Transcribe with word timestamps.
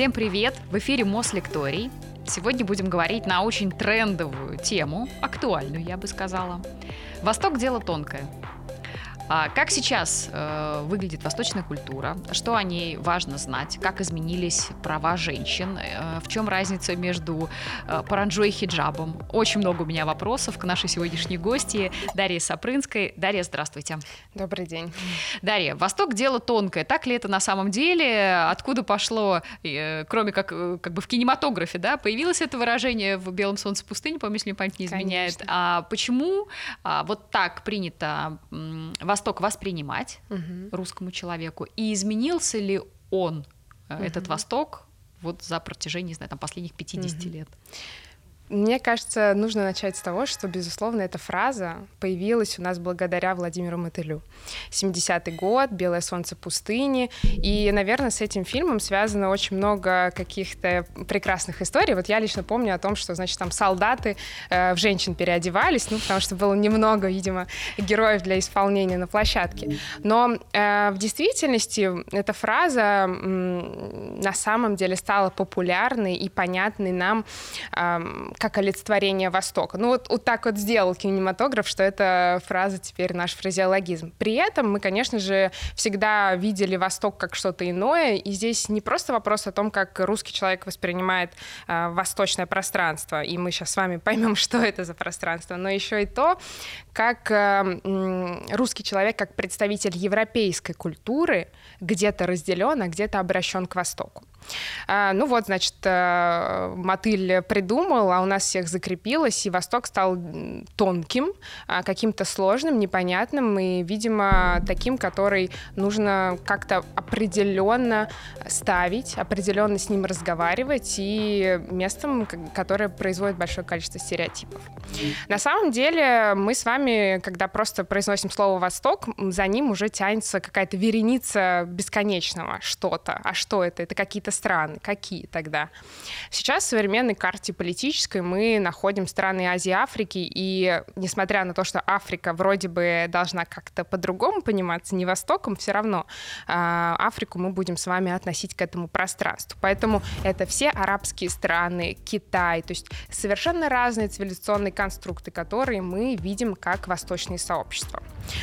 Всем 0.00 0.12
привет! 0.12 0.54
В 0.70 0.78
эфире 0.78 1.04
Мослекторий. 1.04 1.90
Сегодня 2.26 2.64
будем 2.64 2.88
говорить 2.88 3.26
на 3.26 3.42
очень 3.42 3.70
трендовую 3.70 4.56
тему, 4.56 5.06
актуальную, 5.20 5.84
я 5.84 5.98
бы 5.98 6.06
сказала. 6.06 6.62
Восток– 7.22 7.58
дело 7.60 7.80
тонкое. 7.80 8.22
А 9.32 9.48
как 9.48 9.70
сейчас 9.70 10.28
э, 10.32 10.82
выглядит 10.86 11.22
восточная 11.22 11.62
культура? 11.62 12.16
Что 12.32 12.56
о 12.56 12.64
ней 12.64 12.96
важно 12.96 13.38
знать? 13.38 13.78
Как 13.80 14.00
изменились 14.00 14.70
права 14.82 15.16
женщин? 15.16 15.78
Э, 15.78 16.18
в 16.18 16.26
чем 16.26 16.48
разница 16.48 16.96
между 16.96 17.48
э, 17.86 18.02
паранджой 18.08 18.48
и 18.48 18.50
хиджабом? 18.50 19.22
Очень 19.32 19.60
много 19.60 19.82
у 19.82 19.84
меня 19.84 20.04
вопросов 20.04 20.58
к 20.58 20.64
нашей 20.64 20.88
сегодняшней 20.88 21.38
гости 21.38 21.92
Дарье 22.16 22.40
Сапрынской. 22.40 23.14
Дарья, 23.16 23.44
здравствуйте. 23.44 24.00
Добрый 24.34 24.66
день. 24.66 24.92
Дарья, 25.42 25.76
Восток 25.76 26.14
дело 26.14 26.40
тонкое. 26.40 26.82
Так 26.84 27.06
ли 27.06 27.14
это 27.14 27.28
на 27.28 27.38
самом 27.38 27.70
деле? 27.70 28.48
Откуда 28.50 28.82
пошло, 28.82 29.42
э, 29.62 30.06
кроме 30.06 30.32
как, 30.32 30.50
э, 30.50 30.78
как 30.82 30.92
бы 30.92 31.00
в 31.00 31.06
кинематографе, 31.06 31.78
да, 31.78 31.98
появилось 31.98 32.40
это 32.40 32.58
выражение 32.58 33.16
в 33.16 33.30
«Белом 33.30 33.58
солнце 33.58 33.84
пустыни», 33.84 34.18
по 34.18 34.26
если 34.26 34.50
мне 34.50 34.56
память 34.56 34.80
не 34.80 34.86
изменяет. 34.86 35.36
Конечно. 35.36 35.46
А 35.46 35.82
почему 35.82 36.48
а, 36.82 37.04
вот 37.04 37.30
так 37.30 37.62
принято 37.62 38.38
Восток 38.98 39.19
Восток 39.20 39.42
воспринимать 39.42 40.20
угу. 40.30 40.70
русскому 40.72 41.10
человеку, 41.10 41.66
и 41.76 41.92
изменился 41.92 42.58
ли 42.58 42.80
он, 43.10 43.46
угу. 43.90 44.02
этот 44.02 44.28
Восток, 44.28 44.86
вот 45.20 45.42
за 45.42 45.60
протяжении, 45.60 46.08
не 46.08 46.14
знаю, 46.14 46.30
там, 46.30 46.38
последних 46.38 46.72
50 46.72 47.20
угу. 47.20 47.28
лет? 47.28 47.48
Мне 48.50 48.80
кажется, 48.80 49.32
нужно 49.36 49.62
начать 49.62 49.96
с 49.96 50.00
того, 50.00 50.26
что, 50.26 50.48
безусловно, 50.48 51.02
эта 51.02 51.18
фраза 51.18 51.76
появилась 52.00 52.58
у 52.58 52.62
нас 52.62 52.80
благодаря 52.80 53.36
Владимиру 53.36 53.78
Мотылю. 53.78 54.22
70-й 54.72 55.30
год, 55.30 55.70
«Белое 55.70 56.00
солнце 56.00 56.34
пустыни», 56.34 57.10
и, 57.22 57.70
наверное, 57.70 58.10
с 58.10 58.20
этим 58.20 58.44
фильмом 58.44 58.80
связано 58.80 59.30
очень 59.30 59.56
много 59.56 60.12
каких-то 60.16 60.84
прекрасных 61.06 61.62
историй. 61.62 61.94
Вот 61.94 62.08
я 62.08 62.18
лично 62.18 62.42
помню 62.42 62.74
о 62.74 62.78
том, 62.78 62.96
что, 62.96 63.14
значит, 63.14 63.38
там 63.38 63.52
солдаты 63.52 64.16
э, 64.50 64.74
в 64.74 64.78
женщин 64.78 65.14
переодевались, 65.14 65.88
ну, 65.92 66.00
потому 66.00 66.18
что 66.18 66.34
было 66.34 66.54
немного, 66.54 67.06
видимо, 67.06 67.46
героев 67.78 68.22
для 68.22 68.36
исполнения 68.36 68.98
на 68.98 69.06
площадке. 69.06 69.78
Но 70.02 70.38
э, 70.52 70.90
в 70.90 70.98
действительности 70.98 71.88
эта 72.12 72.32
фраза 72.32 73.06
э, 73.08 74.16
на 74.20 74.32
самом 74.32 74.74
деле 74.74 74.96
стала 74.96 75.30
популярной 75.30 76.16
и 76.16 76.28
понятной 76.28 76.90
нам 76.90 77.24
э, 77.76 78.00
как 78.40 78.56
олицетворение 78.56 79.28
Востока. 79.28 79.76
Ну 79.76 79.88
вот, 79.88 80.08
вот 80.08 80.24
так 80.24 80.46
вот 80.46 80.56
сделал 80.56 80.94
кинематограф, 80.94 81.68
что 81.68 81.82
эта 81.82 82.40
фраза 82.46 82.78
теперь 82.78 83.14
наш 83.14 83.34
фразеологизм. 83.34 84.12
При 84.18 84.34
этом 84.34 84.72
мы, 84.72 84.80
конечно 84.80 85.18
же, 85.18 85.52
всегда 85.74 86.34
видели 86.36 86.76
Восток 86.76 87.18
как 87.18 87.34
что-то 87.34 87.68
иное, 87.68 88.14
и 88.14 88.32
здесь 88.32 88.70
не 88.70 88.80
просто 88.80 89.12
вопрос 89.12 89.46
о 89.46 89.52
том, 89.52 89.70
как 89.70 90.00
русский 90.00 90.32
человек 90.32 90.64
воспринимает 90.64 91.32
э, 91.68 91.88
восточное 91.90 92.46
пространство, 92.46 93.22
и 93.22 93.36
мы 93.36 93.50
сейчас 93.50 93.72
с 93.72 93.76
вами 93.76 93.96
поймем, 94.04 94.36
что 94.36 94.56
это 94.58 94.84
за 94.84 94.94
пространство, 94.94 95.56
но 95.56 95.68
еще 95.68 96.02
и 96.02 96.06
то, 96.06 96.38
как 96.94 97.30
э, 97.30 98.46
русский 98.52 98.82
человек, 98.82 99.16
как 99.18 99.34
представитель 99.34 99.96
европейской 99.96 100.72
культуры, 100.72 101.48
где-то 101.80 102.26
разделен, 102.26 102.80
а 102.80 102.88
где-то 102.88 103.20
обращен 103.20 103.66
к 103.66 103.74
Востоку. 103.74 104.24
А, 104.86 105.12
ну 105.12 105.26
вот, 105.26 105.46
значит, 105.46 105.74
э, 105.84 106.74
мотыль 106.76 107.42
придумал, 107.42 108.12
а 108.12 108.20
у 108.20 108.24
нас 108.24 108.42
всех 108.44 108.68
закрепилось, 108.68 109.46
и 109.46 109.50
Восток 109.50 109.86
стал 109.86 110.16
тонким, 110.76 111.32
а, 111.66 111.82
каким-то 111.82 112.24
сложным, 112.24 112.78
непонятным, 112.78 113.58
и, 113.58 113.82
видимо, 113.82 114.62
таким, 114.66 114.98
который 114.98 115.50
нужно 115.76 116.38
как-то 116.44 116.84
определенно 116.96 118.08
ставить, 118.48 119.16
определенно 119.16 119.78
с 119.78 119.88
ним 119.88 120.04
разговаривать, 120.04 120.96
и 120.98 121.60
местом, 121.70 122.26
которое 122.54 122.88
производит 122.88 123.36
большое 123.36 123.66
количество 123.66 124.00
стереотипов. 124.00 124.60
На 125.28 125.38
самом 125.38 125.70
деле 125.70 126.34
мы 126.34 126.54
с 126.54 126.64
вами, 126.64 127.20
когда 127.22 127.48
просто 127.48 127.84
произносим 127.84 128.30
слово 128.30 128.58
«Восток», 128.58 129.08
за 129.18 129.46
ним 129.46 129.70
уже 129.70 129.88
тянется 129.88 130.40
какая-то 130.40 130.76
вереница 130.76 131.64
бесконечного 131.66 132.58
что-то. 132.60 133.20
А 133.22 133.34
что 133.34 133.62
это? 133.64 133.82
Это 133.82 133.94
какие-то 133.94 134.29
страны. 134.30 134.78
Какие 134.82 135.26
тогда? 135.26 135.70
Сейчас 136.30 136.64
в 136.64 136.68
современной 136.68 137.14
карте 137.14 137.52
политической 137.52 138.22
мы 138.22 138.58
находим 138.58 139.06
страны 139.06 139.46
Азии 139.46 139.70
и 139.70 139.72
Африки, 139.72 140.18
и 140.18 140.82
несмотря 140.96 141.44
на 141.44 141.54
то, 141.54 141.64
что 141.64 141.82
Африка 141.86 142.32
вроде 142.32 142.68
бы 142.68 143.06
должна 143.08 143.44
как-то 143.44 143.84
по-другому 143.84 144.42
пониматься, 144.42 144.94
не 144.94 145.06
Востоком, 145.06 145.56
все 145.56 145.72
равно 145.72 146.06
э, 146.46 146.52
Африку 146.52 147.38
мы 147.38 147.50
будем 147.50 147.76
с 147.76 147.86
вами 147.86 148.12
относить 148.12 148.54
к 148.54 148.62
этому 148.62 148.88
пространству. 148.88 149.58
Поэтому 149.60 150.02
это 150.24 150.46
все 150.46 150.70
арабские 150.70 151.30
страны, 151.30 151.96
Китай, 152.04 152.62
то 152.62 152.72
есть 152.72 152.88
совершенно 153.10 153.68
разные 153.68 154.08
цивилизационные 154.08 154.72
конструкты, 154.72 155.30
которые 155.30 155.82
мы 155.82 156.16
видим 156.16 156.54
как 156.54 156.88
восточные 156.88 157.38
сообщества. 157.38 158.02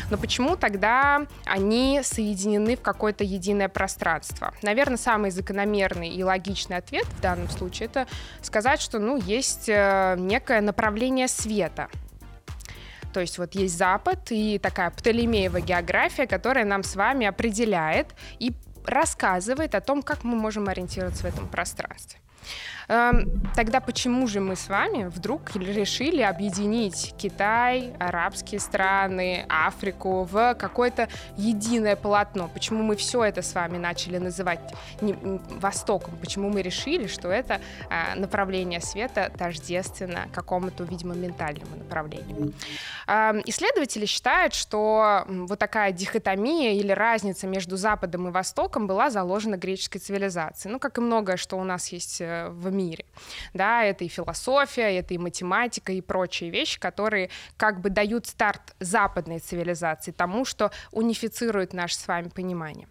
Но 0.10 0.18
почему 0.18 0.56
тогда 0.56 1.26
они 1.46 2.02
соединены 2.04 2.76
в 2.76 2.82
какое-то 2.82 3.24
единое 3.24 3.70
пространство? 3.70 4.54
Наверное, 4.62 4.98
самый 4.98 5.32
закономерный 5.32 6.10
и 6.10 6.24
логичный 6.24 6.78
ответ 6.78 7.06
в 7.06 7.22
данном 7.22 7.50
случае 7.50 7.88
это 7.88 8.08
сказать, 8.42 8.82
что 8.82 9.00
ну, 9.00 9.18
есть 9.18 9.70
э, 9.70 10.16
некое 10.18 10.62
направление 10.62 11.28
света, 11.28 11.90
то 13.14 13.22
есть 13.22 13.40
вот 13.40 13.56
есть 13.56 13.76
Запад 13.76 14.28
и 14.30 14.60
такая 14.60 14.92
Птолемеева 14.92 15.60
география, 15.60 16.28
которая 16.28 16.66
нам 16.66 16.84
с 16.84 16.96
вами 16.96 17.26
определяет 17.26 18.10
и 18.38 18.54
рассказывает 18.86 19.74
о 19.74 19.82
том, 19.82 20.04
как 20.04 20.24
мы 20.24 20.36
можем 20.36 20.70
ориентироваться 20.70 21.24
в 21.24 21.26
этом 21.26 21.48
пространстве. 21.48 22.20
Эм, 22.90 23.42
тогда 23.54 23.82
почему 23.82 24.28
же 24.28 24.40
мы 24.40 24.56
с 24.56 24.70
вами 24.70 25.06
вдруг 25.06 25.56
решили 25.56 26.22
объединить 26.22 27.14
Китай, 27.18 27.94
арабские 28.00 28.62
страны, 28.62 29.46
Африку 29.50 30.24
в 30.24 30.56
какое-то 30.56 31.10
единое 31.36 31.98
полотно? 31.98 32.50
Почему 32.54 32.84
мы 32.84 32.96
все 32.96 33.26
это 33.26 33.42
с 33.42 33.54
вами 33.54 33.78
начали 33.78 34.18
называть 34.18 34.60
Востоком? 35.02 36.16
Почему 36.18 36.50
мы 36.50 36.62
решили, 36.62 37.08
что 37.08 37.30
это 37.30 37.60
э, 37.90 38.16
направление 38.16 38.80
света 38.80 39.32
тождественно 39.38 40.28
какому-то, 40.34 40.86
видимо, 40.86 41.14
ментальному 41.14 41.76
направлению? 41.76 42.54
Эм, 43.08 43.42
исследователи 43.46 44.06
считают, 44.06 44.54
что 44.54 45.26
вот 45.28 45.60
такая 45.60 45.92
дихотомия 45.92 46.74
или 46.74 46.94
разница 46.94 47.48
между 47.48 47.76
Западом 47.76 48.30
и 48.30 48.32
Востоком 48.32 48.88
была 48.88 49.10
заложена 49.10 49.58
греческой 49.58 50.00
цивилизацией. 50.00 50.72
Ну, 50.72 50.80
как 50.80 50.98
и 50.98 51.02
многое, 51.02 51.36
что 51.36 51.58
у 51.58 51.64
нас 51.66 51.90
есть 51.90 52.22
э, 52.22 52.48
в 52.50 52.77
мире. 52.78 53.06
Да, 53.54 53.84
это 53.84 54.04
и 54.04 54.08
философия, 54.08 54.98
это 55.00 55.14
и 55.14 55.18
математика, 55.18 55.92
и 55.92 56.02
прочие 56.02 56.50
вещи, 56.50 56.80
которые 56.80 57.30
как 57.58 57.82
бы 57.82 57.90
дают 57.90 58.28
старт 58.28 58.76
западной 58.80 59.40
цивилизации 59.40 60.12
тому, 60.12 60.46
что 60.46 60.72
унифицирует 60.92 61.74
наше 61.74 61.96
с 61.96 62.08
вами 62.08 62.30
понимание. 62.30 62.88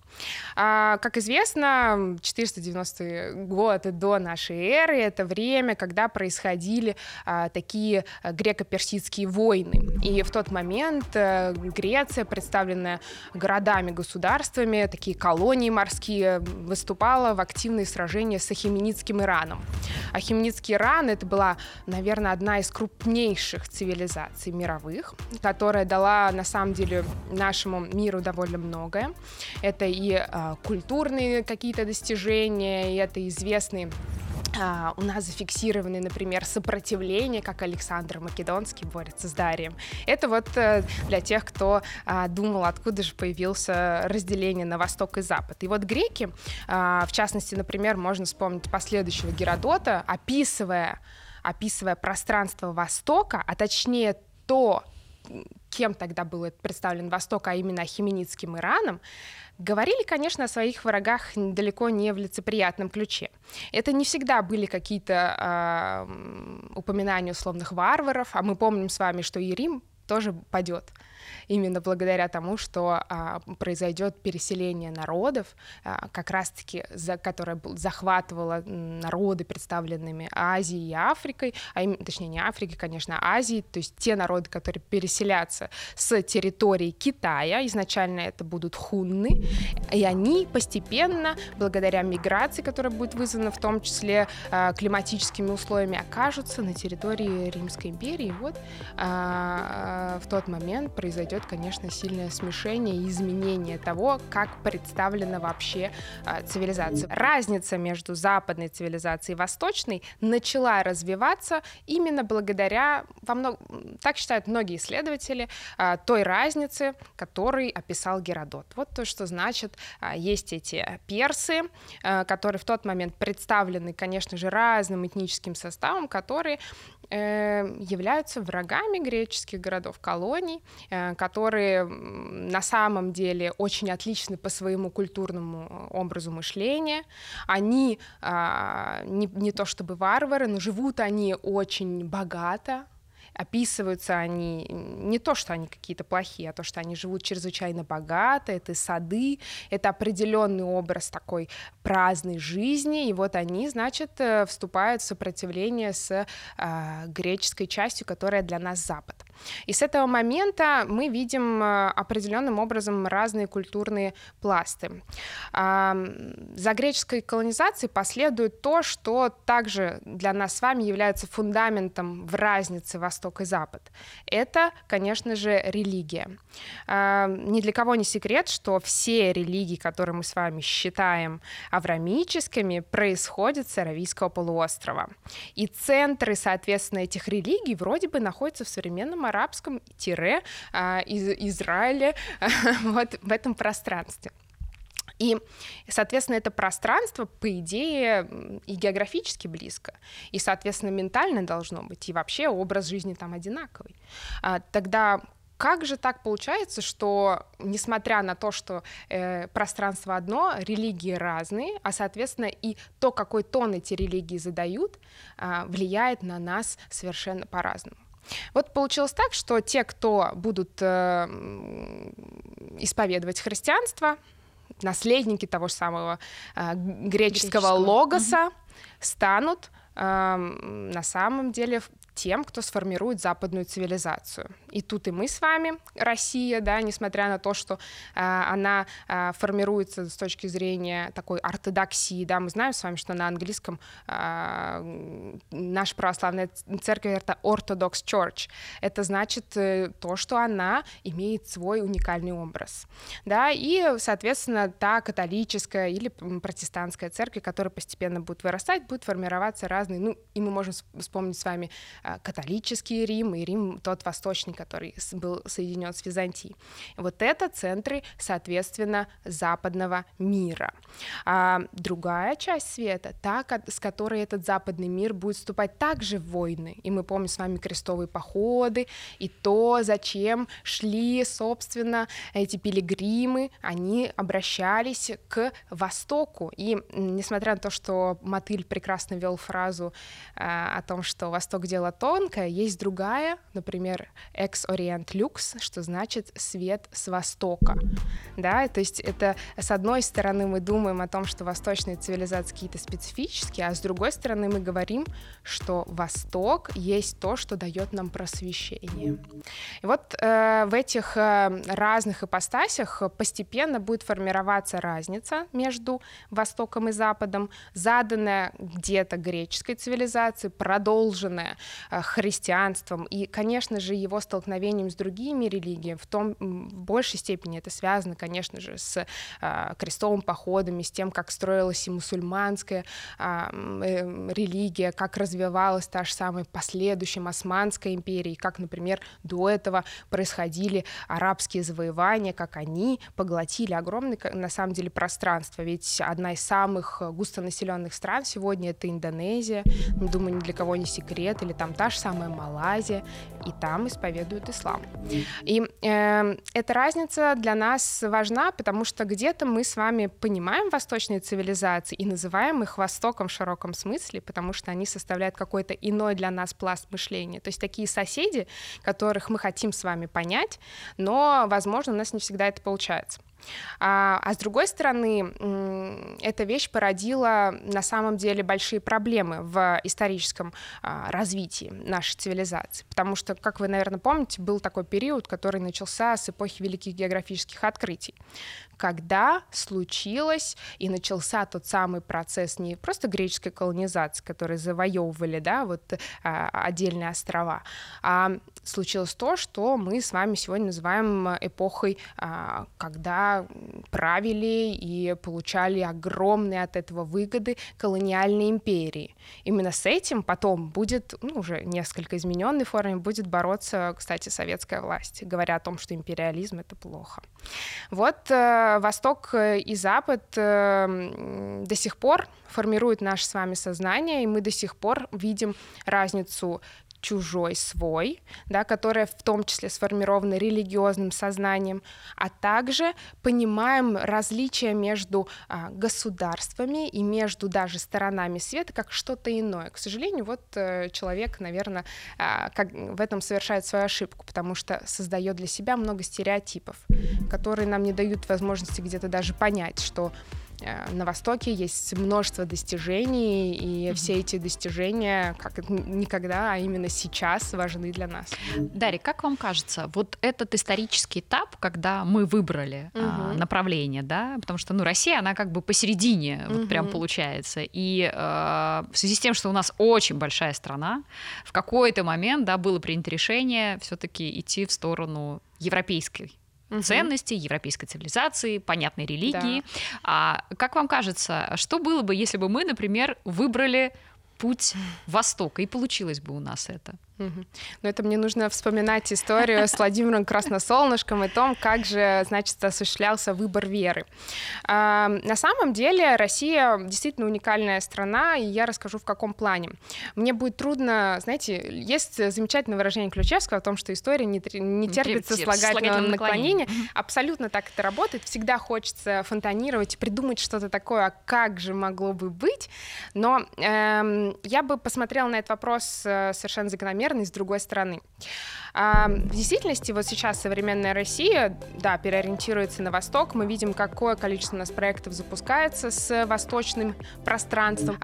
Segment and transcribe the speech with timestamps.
[0.55, 9.27] А, как известно, 490 годы до нашей эры— это время, когда происходили а, такие греко-персидские
[9.27, 10.01] войны.
[10.03, 13.01] И в тот момент а, Греция, представленная
[13.35, 19.63] городами, государствами, такие колонии морские, выступала в активные сражения с Ахименидским Ираном.
[20.13, 21.57] Ахименидский Иран— это была,
[21.87, 29.11] наверное, одна из крупнейших цивилизаций мировых, которая дала, на самом деле, нашему миру довольно многое.
[29.63, 33.91] Это и э, культурные какие-то достижения, и это известные
[34.59, 39.77] Uh, у нас зафиксированы, например, сопротивление, как Александр Македонский борется с Дарием.
[40.07, 45.21] Это вот uh, для тех, кто uh, думал, откуда же появился разделение на Восток и
[45.21, 45.63] Запад.
[45.63, 46.31] И вот греки,
[46.69, 51.01] в частности, например, можно вспомнить последующего Геродота, описывая,
[51.43, 54.17] описывая пространство Востока, а точнее
[54.47, 54.85] то,
[55.71, 59.01] кем тогда был представлен Восток, а именно Хименидским Ираном,
[59.59, 63.31] говорили, конечно, о своих врагах далеко не в лицеприятном ключе.
[63.73, 69.41] Это не всегда были какие-то э, упоминания условных варваров, а мы помним с вами, что
[69.41, 70.93] и Рим тоже падет
[71.49, 79.45] именно благодаря тому, что а, произойдет переселение народов, а, как раз-таки, за, которое захватывало народы,
[79.45, 84.17] представленными Азией и Африкой, а им, точнее не Африкой, конечно, а Азией, то есть те
[84.17, 89.45] народы, которые переселятся с территории Китая, изначально это будут хунны,
[89.93, 96.63] и они постепенно, благодаря миграции, которая будет вызвана в том числе а, климатическими условиями, окажутся
[96.63, 98.27] на территории Римской империи.
[98.27, 98.59] И вот
[98.97, 101.16] а, в тот момент произойдет,
[101.47, 105.91] конечно, сильное смешение и изменение того, как представлена вообще
[106.25, 107.09] а, цивилизация.
[107.11, 113.59] Разница между западной цивилизацией и восточной начала развиваться именно благодаря, во много,
[114.01, 115.49] так считают многие исследователи,
[116.05, 118.67] той разницы, которую описал Геродот.
[118.77, 119.77] Вот то, что значит,
[120.15, 121.63] есть эти персы,
[122.03, 126.59] которые в тот момент представлены, конечно же, разным этническим составом, которые э,
[127.11, 136.31] являются врагами греческих городов-колоний, э, которые на самом деле очень отличны по своему культурному образу
[136.31, 137.03] мышления.
[137.47, 142.87] Они а, не то чтобы варвары, но живут они очень богато,
[143.37, 148.53] описываются они не то, что они какие-то плохие, а то, что они живут чрезвычайно богато,
[148.53, 149.39] это сады,
[149.71, 151.49] это определенный образ такой
[151.83, 158.43] праздной жизни, и вот они, значит, э, вступают в сопротивление с э, греческой частью, которая
[158.43, 159.17] для нас Запад.
[159.67, 165.03] И с этого момента мы видим э, определенным образом разные культурные пласты.
[165.53, 172.99] За греческой колонизацией последует то, что также для нас с вами является фундаментом в разнице
[173.27, 173.83] Восток и Запад.
[174.27, 176.29] Это, конечно же, религия.
[176.89, 181.41] Ни для кого не секрет, что все религии, которые мы с вами считаем
[181.71, 185.09] аврамическими, происходят с Аравийского полуострова.
[185.57, 192.15] И центры, соответственно, этих религий вроде бы находятся в современном арабском тире а, из Израиле
[192.83, 194.31] вот в этом пространстве.
[195.19, 195.37] И,
[195.89, 199.95] соответственно, это пространство, по идее, и географически близко,
[200.31, 203.97] и, соответственно, ментально должно быть, и вообще образ жизни там одинаковый.
[204.43, 205.23] А, тогда
[205.57, 211.93] как же так получается, что, несмотря на то, что э, пространство одно, религии разные, а,
[211.93, 214.99] соответственно, и то, какой тон эти религии задают,
[215.39, 217.97] э, влияет на нас совершенно по-разному?
[218.55, 221.27] Вот получилось так, что те, кто будут э,
[222.79, 224.17] исповедовать христианство,
[224.83, 226.19] наследники того же самого
[226.55, 228.55] э, греческого, греческого логоса, угу.
[229.01, 231.81] станут э, на самом деле
[232.17, 234.49] тем, кто сформирует западную цивилизацию.
[234.71, 237.79] И тут и мы с вами, Россия, да, несмотря на то, что э,
[238.15, 243.29] она э, формируется с точки зрения такой ортодоксии, да, мы знаем с вами, что на
[243.29, 243.79] английском
[244.09, 246.49] э, наша православная
[246.81, 248.49] церковь это Orthodox Church.
[248.81, 252.87] Это значит э, то, что она имеет свой уникальный образ,
[253.27, 260.01] да, и, соответственно, та католическая или протестантская церковь, которая постепенно будет вырастать, будет формироваться разные,
[260.01, 261.71] ну, и мы можем вспомнить с вами
[262.23, 266.57] католический Рим и Рим тот восточный, который был соединен с Византией.
[266.97, 270.73] Вот это центры, соответственно, западного мира.
[271.25, 276.79] А другая часть света, та, с которой этот западный мир будет вступать также в войны.
[276.83, 278.87] И мы помним с вами крестовые походы
[279.19, 286.53] и то, зачем шли, собственно, эти пилигримы, они обращались к востоку.
[286.57, 289.93] И несмотря на то, что Мотыль прекрасно вел фразу
[290.35, 296.89] э, о том, что Восток дело тонкая, есть другая, например, orient lux, что значит свет
[296.93, 297.77] с востока.
[298.37, 302.79] Да, то есть это с одной стороны мы думаем о том, что восточные цивилизации какие-то
[302.79, 305.05] специфические, а с другой стороны мы говорим,
[305.43, 309.19] что Восток есть то, что дает нам просвещение.
[309.83, 316.01] И вот э, в этих э, разных ипостасях постепенно будет формироваться разница между
[316.31, 321.57] Востоком и Западом, заданная где-то греческой цивилизацией, продолженная
[321.91, 327.71] христианством и, конечно же, его столкновением с другими религиями, в том в большей степени это
[327.71, 329.07] связано, конечно же, с
[329.41, 332.85] э, крестовым походами, с тем, как строилась и мусульманская
[333.19, 339.49] а, э, религия, как развивалась та же самая последующая Османская империя, и как, например, до
[339.49, 345.63] этого происходили арабские завоевания, как они поглотили огромное, на самом деле, пространство.
[345.63, 349.65] Ведь одна из самых густонаселенных стран сегодня это Индонезия,
[349.97, 353.05] думаю, ни для кого не секрет, или там та же самая Малайзия,
[353.47, 354.83] и там исповедуют ислам.
[355.43, 361.21] И э, эта разница для нас важна, потому что где-то мы с вами понимаем восточные
[361.21, 366.31] цивилизации и называем их Востоком в широком смысле, потому что они составляют какой-то иной для
[366.31, 367.41] нас пласт мышления.
[367.41, 368.47] То есть такие соседи,
[368.83, 370.59] которых мы хотим с вами понять,
[370.97, 373.21] но, возможно, у нас не всегда это получается.
[373.79, 375.33] А, а с другой стороны,
[376.21, 380.53] эта вещь породила на самом деле большие проблемы в историческом
[380.83, 382.85] а, развитии нашей цивилизации.
[382.89, 387.63] Потому что, как вы, наверное, помните, был такой период, который начался с эпохи великих географических
[387.65, 388.15] открытий
[388.77, 395.99] когда случилось и начался тот самый процесс не просто греческой колонизации, которые завоевывали, да, вот
[396.23, 397.63] а, отдельные острова,
[398.03, 398.33] а
[398.69, 403.47] случилось то, что мы с вами сегодня называем эпохой, а, когда
[403.91, 409.15] правили и получали огромные от этого выгоды колониальные империи.
[409.45, 415.23] Именно с этим потом будет, ну, уже несколько измененной форме, будет бороться, кстати, советская власть,
[415.23, 417.23] говоря о том, что империализм— это плохо.
[417.91, 424.23] Вот э, Восток э, и Запад э, до сих пор формируют наше с вами сознание,
[424.23, 425.55] и мы до сих пор видим
[425.85, 426.61] разницу
[427.07, 431.83] чужой свой, да, которая в том числе сформирована религиозным сознанием,
[432.17, 439.71] а также понимаем различия между а, государствами и между даже сторонами света как что-то иное.
[439.71, 441.85] К сожалению, вот а, человек, наверное,
[442.19, 446.77] а, как, в этом совершает свою ошибку, потому что создает для себя много стереотипов,
[447.31, 450.46] которые нам не дают возможности где-то даже понять, что Э,
[450.93, 453.95] на Востоке есть множество достижений, и mm-hmm.
[453.95, 458.31] все эти достижения как никогда, а именно сейчас важны для нас.
[458.57, 463.33] Дарья, как вам кажется, вот этот исторический этап, когда мы выбрали mm-hmm.
[463.33, 466.59] а, направление, да, потому что, ну, Россия, она как бы посередине, mm-hmm.
[466.59, 471.03] вот прям получается, и а, в связи с тем, что у нас очень большая страна,
[471.45, 476.33] в какой-то момент, да, было принято решение все-таки идти в сторону европейской
[476.71, 476.83] угу.
[476.83, 479.61] ценностей, европейской цивилизации, понятной религии.
[479.61, 479.81] Да.
[480.03, 483.93] А как вам кажется, что было бы, если бы мы, например, выбрали
[484.39, 484.75] путь
[485.07, 486.95] Востока, и получилось бы у нас это?
[487.19, 487.45] Угу.
[487.83, 493.33] Но это мне нужно вспоминать историю с Владимиром Красносолнышком и том, как же, значит, осуществлялся
[493.33, 494.05] выбор веры.
[494.65, 499.71] А, на самом деле Россия действительно уникальная страна, и я расскажу в каком плане.
[500.15, 505.37] Мне будет трудно, знаете, есть замечательное выражение Ключевского о том, что история не, не терпится
[505.37, 506.69] слагательного наклонения.
[506.93, 508.25] Абсолютно так это работает.
[508.25, 512.69] Всегда хочется фонтанировать, придумать что-то такое, а как же могло бы быть.
[513.15, 518.01] Но эм, я бы посмотрела на этот вопрос э, совершенно закономерно закономерность с другой стороны.
[518.75, 523.35] В действительности вот сейчас современная Россия, да, переориентируется на восток.
[523.35, 527.97] Мы видим, какое количество у нас проектов запускается с восточным пространством.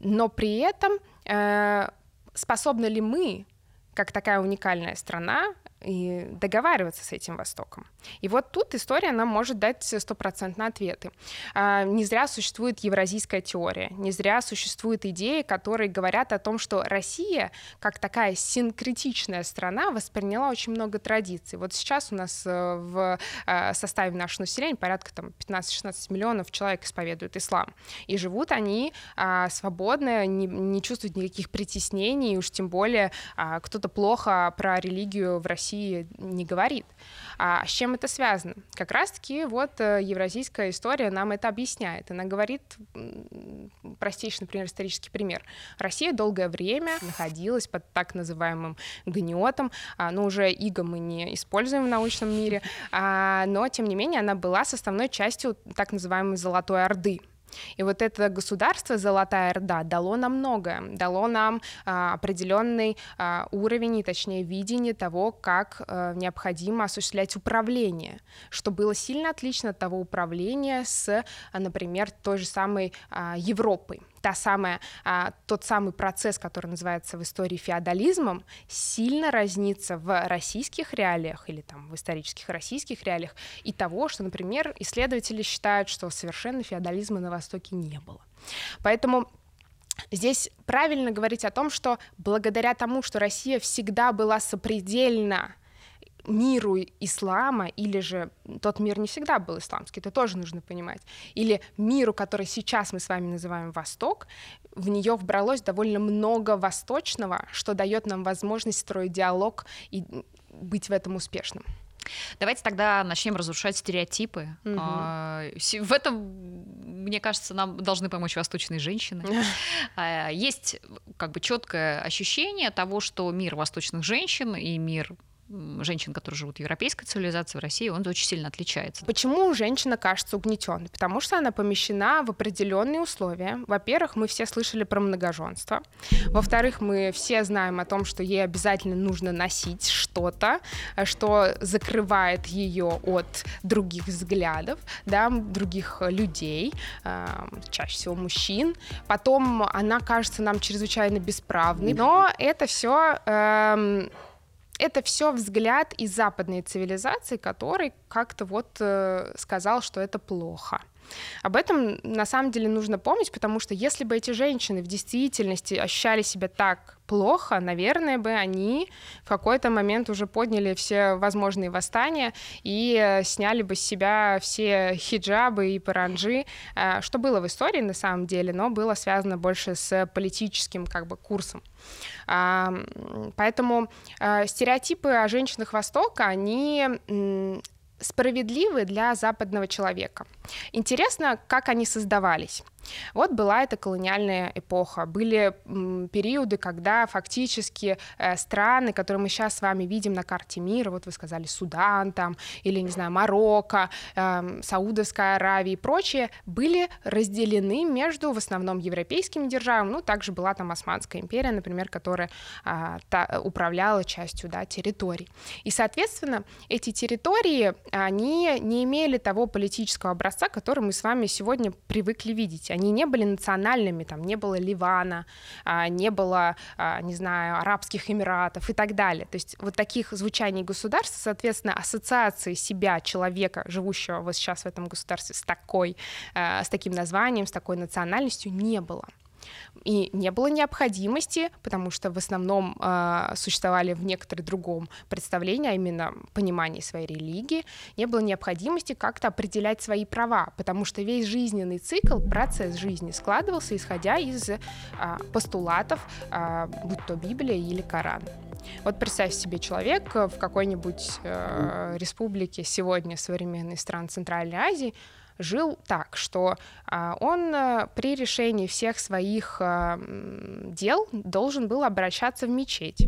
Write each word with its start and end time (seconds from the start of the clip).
Но 0.00 0.28
при 0.28 0.58
этом 0.58 0.92
а, 1.28 1.92
способны 2.34 2.86
ли 2.86 3.00
мы 3.00 3.46
как 3.94 4.10
такая 4.10 4.40
уникальная 4.40 4.96
страна 4.96 5.54
и 5.84 6.26
договариваться 6.32 7.04
с 7.04 7.12
этим 7.12 7.36
Востоком. 7.36 7.86
И 8.20 8.28
вот 8.28 8.50
тут 8.52 8.74
история 8.74 9.12
нам 9.12 9.28
может 9.28 9.58
дать 9.58 9.82
стопроцентные 9.82 10.68
ответы. 10.68 11.10
А, 11.54 11.84
не 11.84 12.04
зря 12.04 12.26
существует 12.26 12.80
евразийская 12.80 13.40
теория, 13.40 13.88
не 13.90 14.10
зря 14.10 14.40
существуют 14.42 15.04
идеи, 15.04 15.42
которые 15.42 15.88
говорят 15.88 16.32
о 16.32 16.38
том, 16.38 16.58
что 16.58 16.82
Россия, 16.82 17.50
как 17.80 17.98
такая 17.98 18.34
синкретичная 18.34 19.42
страна, 19.42 19.90
восприняла 19.90 20.50
очень 20.50 20.72
много 20.72 20.98
традиций. 20.98 21.58
Вот 21.58 21.72
сейчас 21.72 22.12
у 22.12 22.16
нас 22.16 22.44
э, 22.46 22.76
в 22.76 23.18
э, 23.46 23.74
составе 23.74 24.16
нашего 24.16 24.42
населения 24.42 24.76
порядка 24.76 25.14
там, 25.14 25.32
15-16 25.38 26.12
миллионов 26.12 26.50
человек 26.50 26.84
исповедуют 26.84 27.36
ислам. 27.36 27.74
И 28.06 28.16
живут 28.16 28.52
они 28.52 28.92
а, 29.16 29.48
свободно, 29.48 30.26
не, 30.26 30.82
чувствуют 30.82 31.16
никаких 31.16 31.50
притеснений, 31.50 32.36
уж 32.36 32.50
тем 32.50 32.68
более 32.68 33.12
а, 33.36 33.60
кто-то 33.60 33.88
плохо 33.88 34.52
про 34.56 34.80
религию 34.80 35.38
в 35.38 35.46
России 35.46 35.71
Не 35.72 36.44
говорит. 36.44 36.86
А 37.38 37.64
с 37.64 37.70
чем 37.70 37.94
это 37.94 38.08
связано? 38.08 38.54
Как 38.74 38.90
раз-таки 38.90 39.44
вот 39.44 39.80
э, 39.80 40.00
евразийская 40.02 40.70
история 40.70 41.10
нам 41.10 41.32
это 41.32 41.48
объясняет. 41.48 42.10
Она 42.10 42.24
говорит, 42.24 42.62
простейший, 43.98 44.42
например, 44.42 44.66
исторический 44.66 45.10
пример. 45.10 45.44
Россия 45.78 46.12
долгое 46.12 46.48
время 46.48 46.98
находилась 47.02 47.66
под 47.66 47.90
так 47.92 48.14
называемым 48.14 48.76
гнетом, 49.06 49.70
а, 49.96 50.10
но 50.10 50.24
уже 50.24 50.50
иго 50.50 50.82
мы 50.82 50.98
не 50.98 51.34
используем 51.34 51.84
в 51.84 51.88
научном 51.88 52.30
мире, 52.30 52.62
а, 52.90 53.44
но 53.46 53.68
тем 53.68 53.86
не 53.86 53.94
менее 53.94 54.20
она 54.20 54.34
была 54.34 54.64
составной 54.64 55.08
частью 55.08 55.56
так 55.74 55.92
называемой 55.92 56.36
Золотой 56.36 56.84
Орды. 56.84 57.20
И 57.76 57.82
вот 57.82 58.02
это 58.02 58.28
государство 58.28 58.98
Золотая 58.98 59.50
Орда 59.50 59.82
дало 59.82 60.16
нам 60.16 60.38
многое, 60.38 60.82
дало 60.96 61.28
нам 61.28 61.60
а, 61.84 62.14
определенный 62.14 62.96
а, 63.18 63.48
уровень, 63.50 63.98
и 63.98 64.02
точнее 64.02 64.42
видение 64.42 64.94
того, 64.94 65.32
как 65.32 65.82
а, 65.86 66.14
необходимо 66.14 66.84
осуществлять 66.84 67.36
управление, 67.36 68.20
что 68.50 68.70
было 68.70 68.94
сильно 68.94 69.30
отлично 69.30 69.70
от 69.70 69.78
того 69.78 70.00
управления 70.00 70.84
с, 70.84 71.24
а, 71.52 71.58
например, 71.58 72.10
той 72.10 72.38
же 72.38 72.46
самой 72.46 72.92
а, 73.10 73.34
Европой 73.36 74.02
та 74.22 74.34
самая, 74.34 74.80
а, 75.04 75.32
тот 75.46 75.64
самый 75.64 75.92
процесс, 75.92 76.38
который 76.38 76.68
называется 76.68 77.18
в 77.18 77.22
истории 77.22 77.56
феодализмом, 77.56 78.44
сильно 78.68 79.30
разнится 79.30 79.98
в 79.98 80.28
российских 80.28 80.94
реалиях 80.94 81.50
или 81.50 81.60
там 81.60 81.88
в 81.88 81.94
исторических 81.94 82.48
российских 82.48 83.02
реалиях 83.02 83.34
и 83.64 83.72
того, 83.72 84.08
что, 84.08 84.22
например, 84.22 84.74
исследователи 84.78 85.42
считают, 85.42 85.88
что 85.88 86.08
совершенно 86.10 86.62
феодализма 86.62 87.20
на 87.20 87.30
Востоке 87.30 87.74
не 87.76 87.98
было. 87.98 88.20
Поэтому 88.82 89.28
Здесь 90.10 90.50
правильно 90.64 91.10
говорить 91.10 91.44
о 91.44 91.50
том, 91.50 91.70
что 91.70 91.98
благодаря 92.16 92.74
тому, 92.74 93.02
что 93.02 93.18
Россия 93.18 93.60
всегда 93.60 94.12
была 94.12 94.40
сопредельна 94.40 95.54
миру 96.26 96.76
ислама, 97.00 97.66
или 97.66 98.00
же 98.00 98.30
тот 98.60 98.78
мир 98.78 98.98
не 98.98 99.06
всегда 99.06 99.38
был 99.38 99.58
исламский, 99.58 100.00
это 100.00 100.10
тоже 100.10 100.38
нужно 100.38 100.60
понимать, 100.60 101.00
или 101.34 101.60
миру, 101.76 102.12
который 102.12 102.46
сейчас 102.46 102.92
мы 102.92 103.00
с 103.00 103.08
вами 103.08 103.28
называем 103.28 103.72
Восток, 103.72 104.26
в 104.74 104.88
нее 104.88 105.16
вбралось 105.16 105.62
довольно 105.62 105.98
много 105.98 106.56
восточного, 106.56 107.46
что 107.52 107.74
дает 107.74 108.06
нам 108.06 108.22
возможность 108.24 108.80
строить 108.80 109.12
диалог 109.12 109.66
и 109.90 110.04
быть 110.50 110.88
в 110.88 110.92
этом 110.92 111.16
успешным. 111.16 111.64
Давайте 112.40 112.62
тогда 112.62 113.04
начнем 113.04 113.36
разрушать 113.36 113.76
стереотипы. 113.76 114.48
Угу. 114.64 115.84
В 115.84 115.92
этом 115.92 116.62
мне 117.02 117.20
кажется, 117.20 117.52
нам 117.52 117.78
должны 117.78 118.08
помочь 118.08 118.36
восточные 118.36 118.80
женщины. 118.80 119.24
А, 119.96 120.28
есть 120.30 120.80
как 121.16 121.32
бы 121.32 121.40
четкое 121.40 122.00
ощущение 122.00 122.70
того, 122.70 123.00
что 123.00 123.30
мир 123.30 123.56
восточных 123.56 124.04
женщин 124.04 124.54
и 124.54 124.78
мир 124.78 125.14
женщин, 125.80 126.12
которые 126.12 126.38
живут 126.38 126.56
в 126.56 126.60
европейской 126.60 127.04
цивилизации, 127.04 127.58
в 127.58 127.60
России, 127.60 127.88
он 127.88 128.06
очень 128.06 128.26
сильно 128.26 128.48
отличается. 128.48 129.04
Почему 129.04 129.52
женщина 129.54 129.96
кажется 129.96 130.36
угнетенной? 130.36 130.88
Потому 130.88 131.20
что 131.20 131.38
она 131.38 131.52
помещена 131.52 132.22
в 132.22 132.30
определенные 132.30 133.00
условия. 133.00 133.60
Во-первых, 133.66 134.16
мы 134.16 134.26
все 134.26 134.46
слышали 134.46 134.84
про 134.84 135.00
многоженство. 135.00 135.82
Во-вторых, 136.28 136.80
мы 136.80 137.12
все 137.12 137.44
знаем 137.44 137.80
о 137.80 137.84
том, 137.84 138.04
что 138.04 138.22
ей 138.22 138.42
обязательно 138.42 138.96
нужно 138.96 139.32
носить 139.32 139.88
что-то, 139.88 140.60
что 141.04 141.54
закрывает 141.60 142.46
ее 142.46 143.00
от 143.02 143.44
других 143.62 144.06
взглядов, 144.06 144.78
да, 145.06 145.28
других 145.30 146.02
людей, 146.06 146.72
э, 147.04 147.26
чаще 147.70 147.96
всего 147.96 148.14
мужчин. 148.14 148.74
Потом 149.06 149.62
она 149.62 150.00
кажется 150.00 150.42
нам 150.42 150.60
чрезвычайно 150.60 151.18
бесправной. 151.18 151.92
Но 151.92 152.28
это 152.38 152.66
все 152.66 153.18
э, 153.24 154.08
это 154.78 155.02
все 155.02 155.32
взгляд 155.32 155.92
из 155.94 156.14
западной 156.14 156.62
цивилизации, 156.62 157.36
который 157.36 157.92
как-то 158.08 158.44
вот 158.44 158.76
э, 158.80 159.32
сказал, 159.36 159.80
что 159.82 160.00
это 160.00 160.18
плохо. 160.18 160.82
Об 161.42 161.56
этом 161.56 161.98
на 162.02 162.26
самом 162.26 162.50
деле 162.50 162.68
нужно 162.68 162.98
помнить, 162.98 163.32
потому 163.32 163.60
что 163.60 163.74
если 163.74 164.04
бы 164.04 164.16
эти 164.16 164.30
женщины 164.32 164.82
в 164.82 164.86
действительности 164.86 165.74
ощущали 165.74 166.22
себя 166.22 166.48
так 166.48 166.98
плохо, 167.06 167.60
наверное 167.60 168.18
бы 168.18 168.30
они 168.30 168.88
в 169.24 169.28
какой-то 169.28 169.70
момент 169.70 170.08
уже 170.08 170.26
подняли 170.26 170.74
все 170.74 171.14
возможные 171.14 171.70
восстания 171.70 172.32
и 172.62 172.96
э, 172.98 173.22
сняли 173.24 173.62
бы 173.62 173.74
с 173.74 173.80
себя 173.80 174.38
все 174.40 174.94
хиджабы 174.94 175.72
и 175.72 175.78
паранджи, 175.78 176.46
э, 176.74 177.00
что 177.02 177.18
было 177.18 177.40
в 177.40 177.46
истории 177.46 177.80
на 177.80 177.92
самом 177.92 178.26
деле, 178.26 178.52
но 178.52 178.70
было 178.70 178.94
связано 178.94 179.36
больше 179.36 179.74
с 179.74 180.06
политическим 180.14 180.86
как 180.86 181.06
бы 181.06 181.16
курсом. 181.16 181.62
Поэтому 182.26 183.88
э, 184.20 184.46
стереотипы 184.46 185.10
о 185.10 185.28
женщинах 185.28 185.72
Востока, 185.72 186.26
они 186.26 186.88
справедливы 188.02 188.84
для 188.84 189.14
западного 189.14 189.66
человека. 189.66 190.26
Интересно, 190.72 191.38
как 191.46 191.68
они 191.68 191.86
создавались. 191.86 192.62
Вот 193.14 193.32
была 193.32 193.62
эта 193.62 193.76
колониальная 193.76 194.52
эпоха. 194.54 195.06
Были 195.06 195.54
периоды, 196.08 196.56
когда 196.56 197.06
фактически 197.06 197.98
э, 198.18 198.36
страны, 198.36 198.92
которые 198.92 199.22
мы 199.22 199.28
сейчас 199.28 199.56
с 199.56 199.62
вами 199.62 199.84
видим 199.84 200.12
на 200.12 200.22
карте 200.22 200.60
мира, 200.60 200.90
вот 200.90 201.06
вы 201.06 201.12
сказали 201.12 201.46
Судан 201.46 202.12
там, 202.12 202.36
или, 202.62 202.80
не 202.80 202.90
знаю, 202.90 203.10
Марокко, 203.10 203.90
э, 204.14 204.60
Саудовская 204.62 205.36
Аравия 205.36 205.72
и 205.72 205.76
прочее, 205.76 206.30
были 206.46 206.88
разделены 207.04 207.84
между 207.84 208.32
в 208.32 208.38
основном 208.38 208.78
европейскими 208.78 209.48
державами, 209.48 209.90
ну, 209.90 210.02
также 210.02 210.32
была 210.32 210.54
там 210.54 210.70
Османская 210.70 211.22
империя, 211.22 211.52
например, 211.52 211.88
которая 211.88 212.30
э, 212.64 212.98
та, 213.08 213.40
управляла 213.42 214.04
частью 214.04 214.50
да, 214.50 214.64
территорий. 214.64 215.28
И, 215.64 215.70
соответственно, 215.70 216.44
эти 216.68 216.90
территории, 216.92 217.74
они 217.90 218.58
не 218.60 218.84
имели 218.84 219.18
того 219.18 219.46
политического 219.46 220.12
образца, 220.12 220.48
который 220.48 220.80
мы 220.80 220.92
с 220.92 221.02
вами 221.02 221.26
сегодня 221.26 221.72
привыкли 221.86 222.32
видеть 222.32 222.70
они 222.72 222.90
не 222.90 223.06
были 223.06 223.24
национальными, 223.24 224.04
там 224.04 224.22
не 224.22 224.36
было 224.36 224.58
Ливана, 224.58 225.26
а, 225.64 225.88
не 225.88 226.10
было, 226.10 226.56
а, 226.76 227.00
не 227.02 227.14
знаю, 227.14 227.58
Арабских 227.58 228.10
Эмиратов 228.10 228.70
и 228.70 228.72
так 228.72 228.94
далее. 228.94 229.26
То 229.26 229.36
есть 229.36 229.56
вот 229.60 229.76
таких 229.76 230.12
звучаний 230.12 230.62
государств, 230.62 231.20
соответственно, 231.20 231.74
ассоциации 231.74 232.54
себя, 232.54 233.00
человека, 233.00 233.64
живущего 233.66 234.20
вот 234.20 234.34
сейчас 234.34 234.62
в 234.62 234.66
этом 234.66 234.86
государстве 234.86 235.34
с 235.34 235.42
такой, 235.42 235.96
а, 236.34 236.64
с 236.64 236.68
таким 236.68 236.92
названием, 236.92 237.46
с 237.46 237.52
такой 237.52 237.76
национальностью 237.76 238.52
не 238.52 238.80
было. 238.80 239.04
И 239.84 240.10
не 240.12 240.30
было 240.30 240.46
необходимости, 240.48 241.50
потому 241.62 241.90
что 241.90 242.10
в 242.10 242.18
основном 242.18 242.76
э, 242.80 243.32
существовали 243.36 243.94
в 243.94 244.04
некотором 244.04 244.44
другом 244.44 244.88
представлении, 245.08 245.70
а 245.70 245.74
именно 245.74 246.14
понимании 246.34 246.80
своей 246.80 247.06
религии, 247.06 247.64
не 247.96 248.06
было 248.06 248.20
необходимости 248.20 248.94
как-то 248.94 249.28
определять 249.28 249.82
свои 249.82 250.04
права, 250.04 250.52
потому 250.56 250.84
что 250.84 251.02
весь 251.02 251.26
жизненный 251.26 251.78
цикл, 251.78 252.18
процесс 252.20 252.76
жизни 252.76 253.10
складывался, 253.10 253.76
исходя 253.76 254.18
из 254.18 254.48
э, 254.48 254.58
постулатов, 255.32 256.00
э, 256.30 256.68
будь 256.84 257.04
то 257.06 257.16
Библия 257.16 257.56
или 257.56 257.82
Коран. 257.82 258.22
Вот 258.84 258.98
представь 258.98 259.32
себе 259.32 259.58
человек 259.58 260.14
в 260.14 260.38
какой-нибудь 260.38 261.20
э, 261.24 261.96
республике 261.98 262.62
сегодня 262.62 263.16
современной 263.16 263.76
стран 263.76 264.08
Центральной 264.08 264.58
Азии, 264.58 264.94
жил 265.38 265.78
так, 265.86 266.16
что 266.16 266.56
а, 266.86 267.16
он 267.20 267.54
а, 267.54 267.86
при 267.94 268.14
решении 268.14 268.66
всех 268.66 268.98
своих 268.98 269.56
а, 269.60 269.98
дел 270.66 271.08
должен 271.12 271.68
был 271.68 271.84
обращаться 271.84 272.46
в 272.46 272.50
мечеть, 272.50 273.06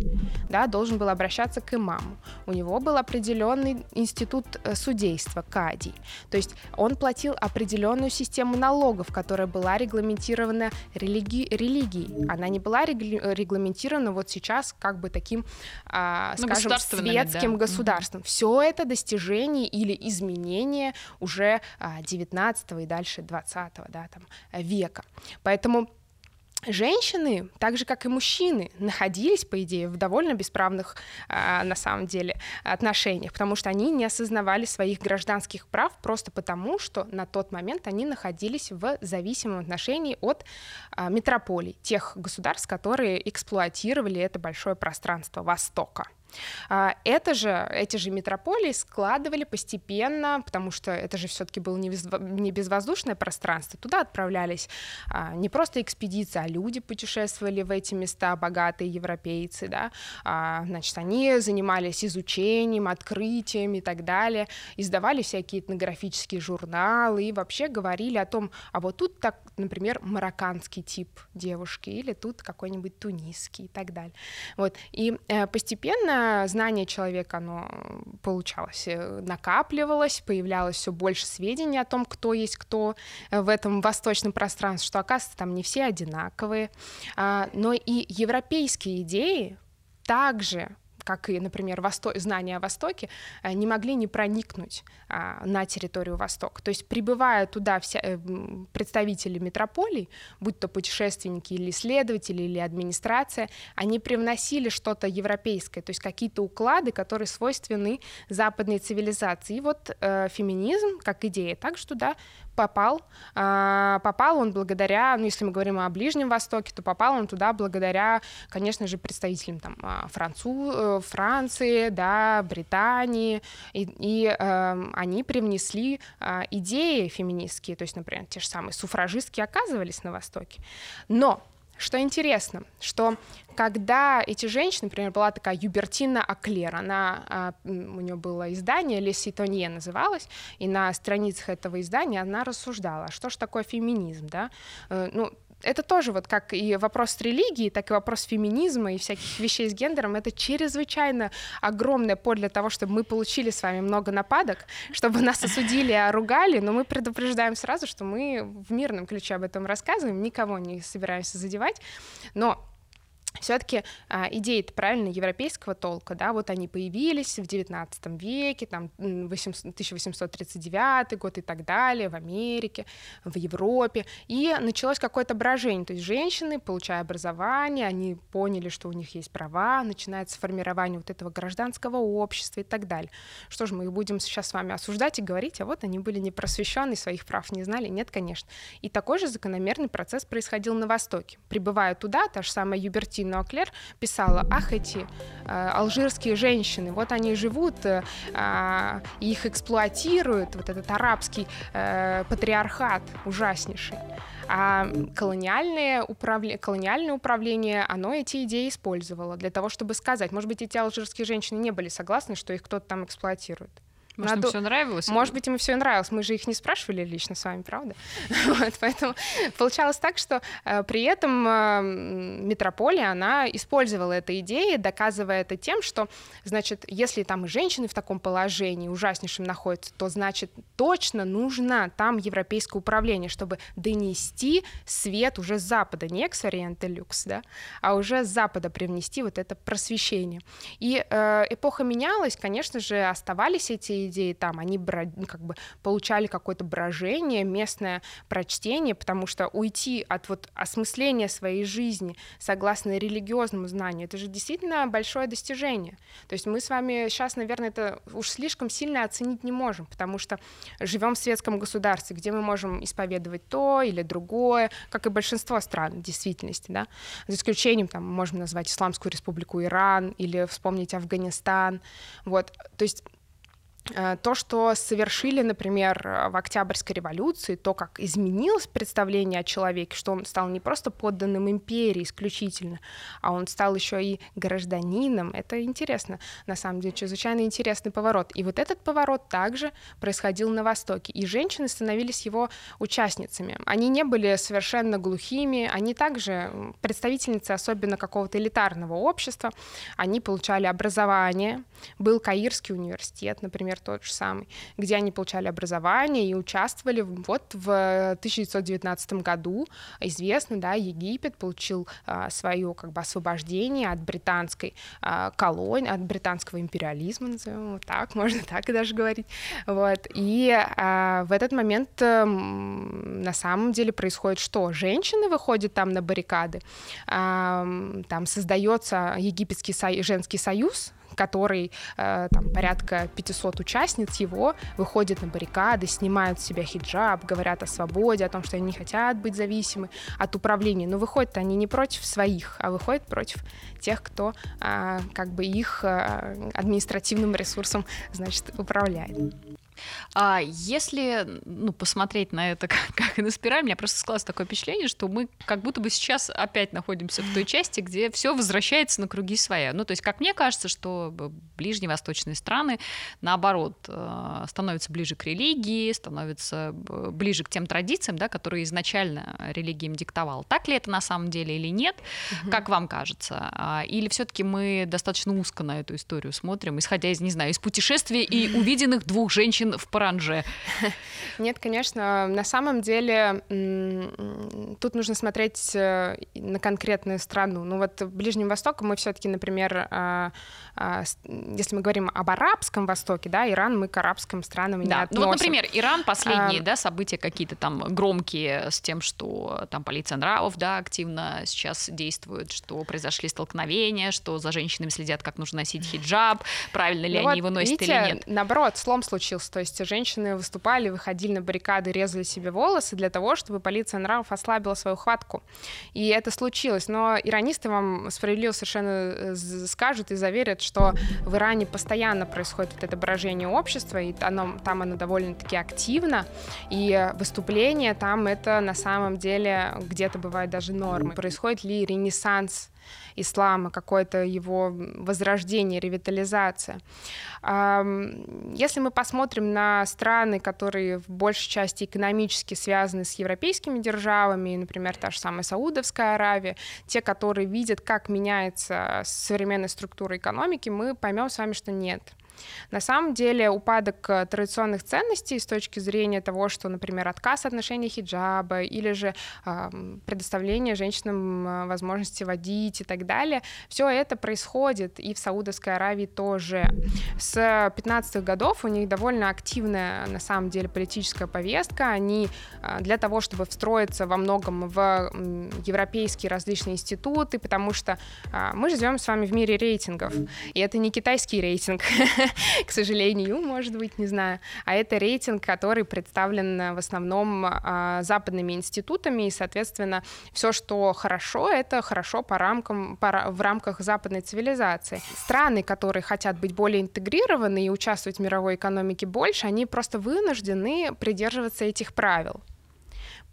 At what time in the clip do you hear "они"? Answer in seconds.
33.70-33.90, 37.86-38.06, 60.98-61.38, 103.76-103.98, 124.92-125.22, 166.50-166.68, 177.86-178.16, 185.84-185.98, 197.12-197.34, 244.58-244.78, 293.66-293.90, 295.70-295.92, 299.98-300.20, 304.96-305.10, 338.56-338.66, 341.38-341.56, 407.20-407.26, 471.90-472.28, 499.46-499.66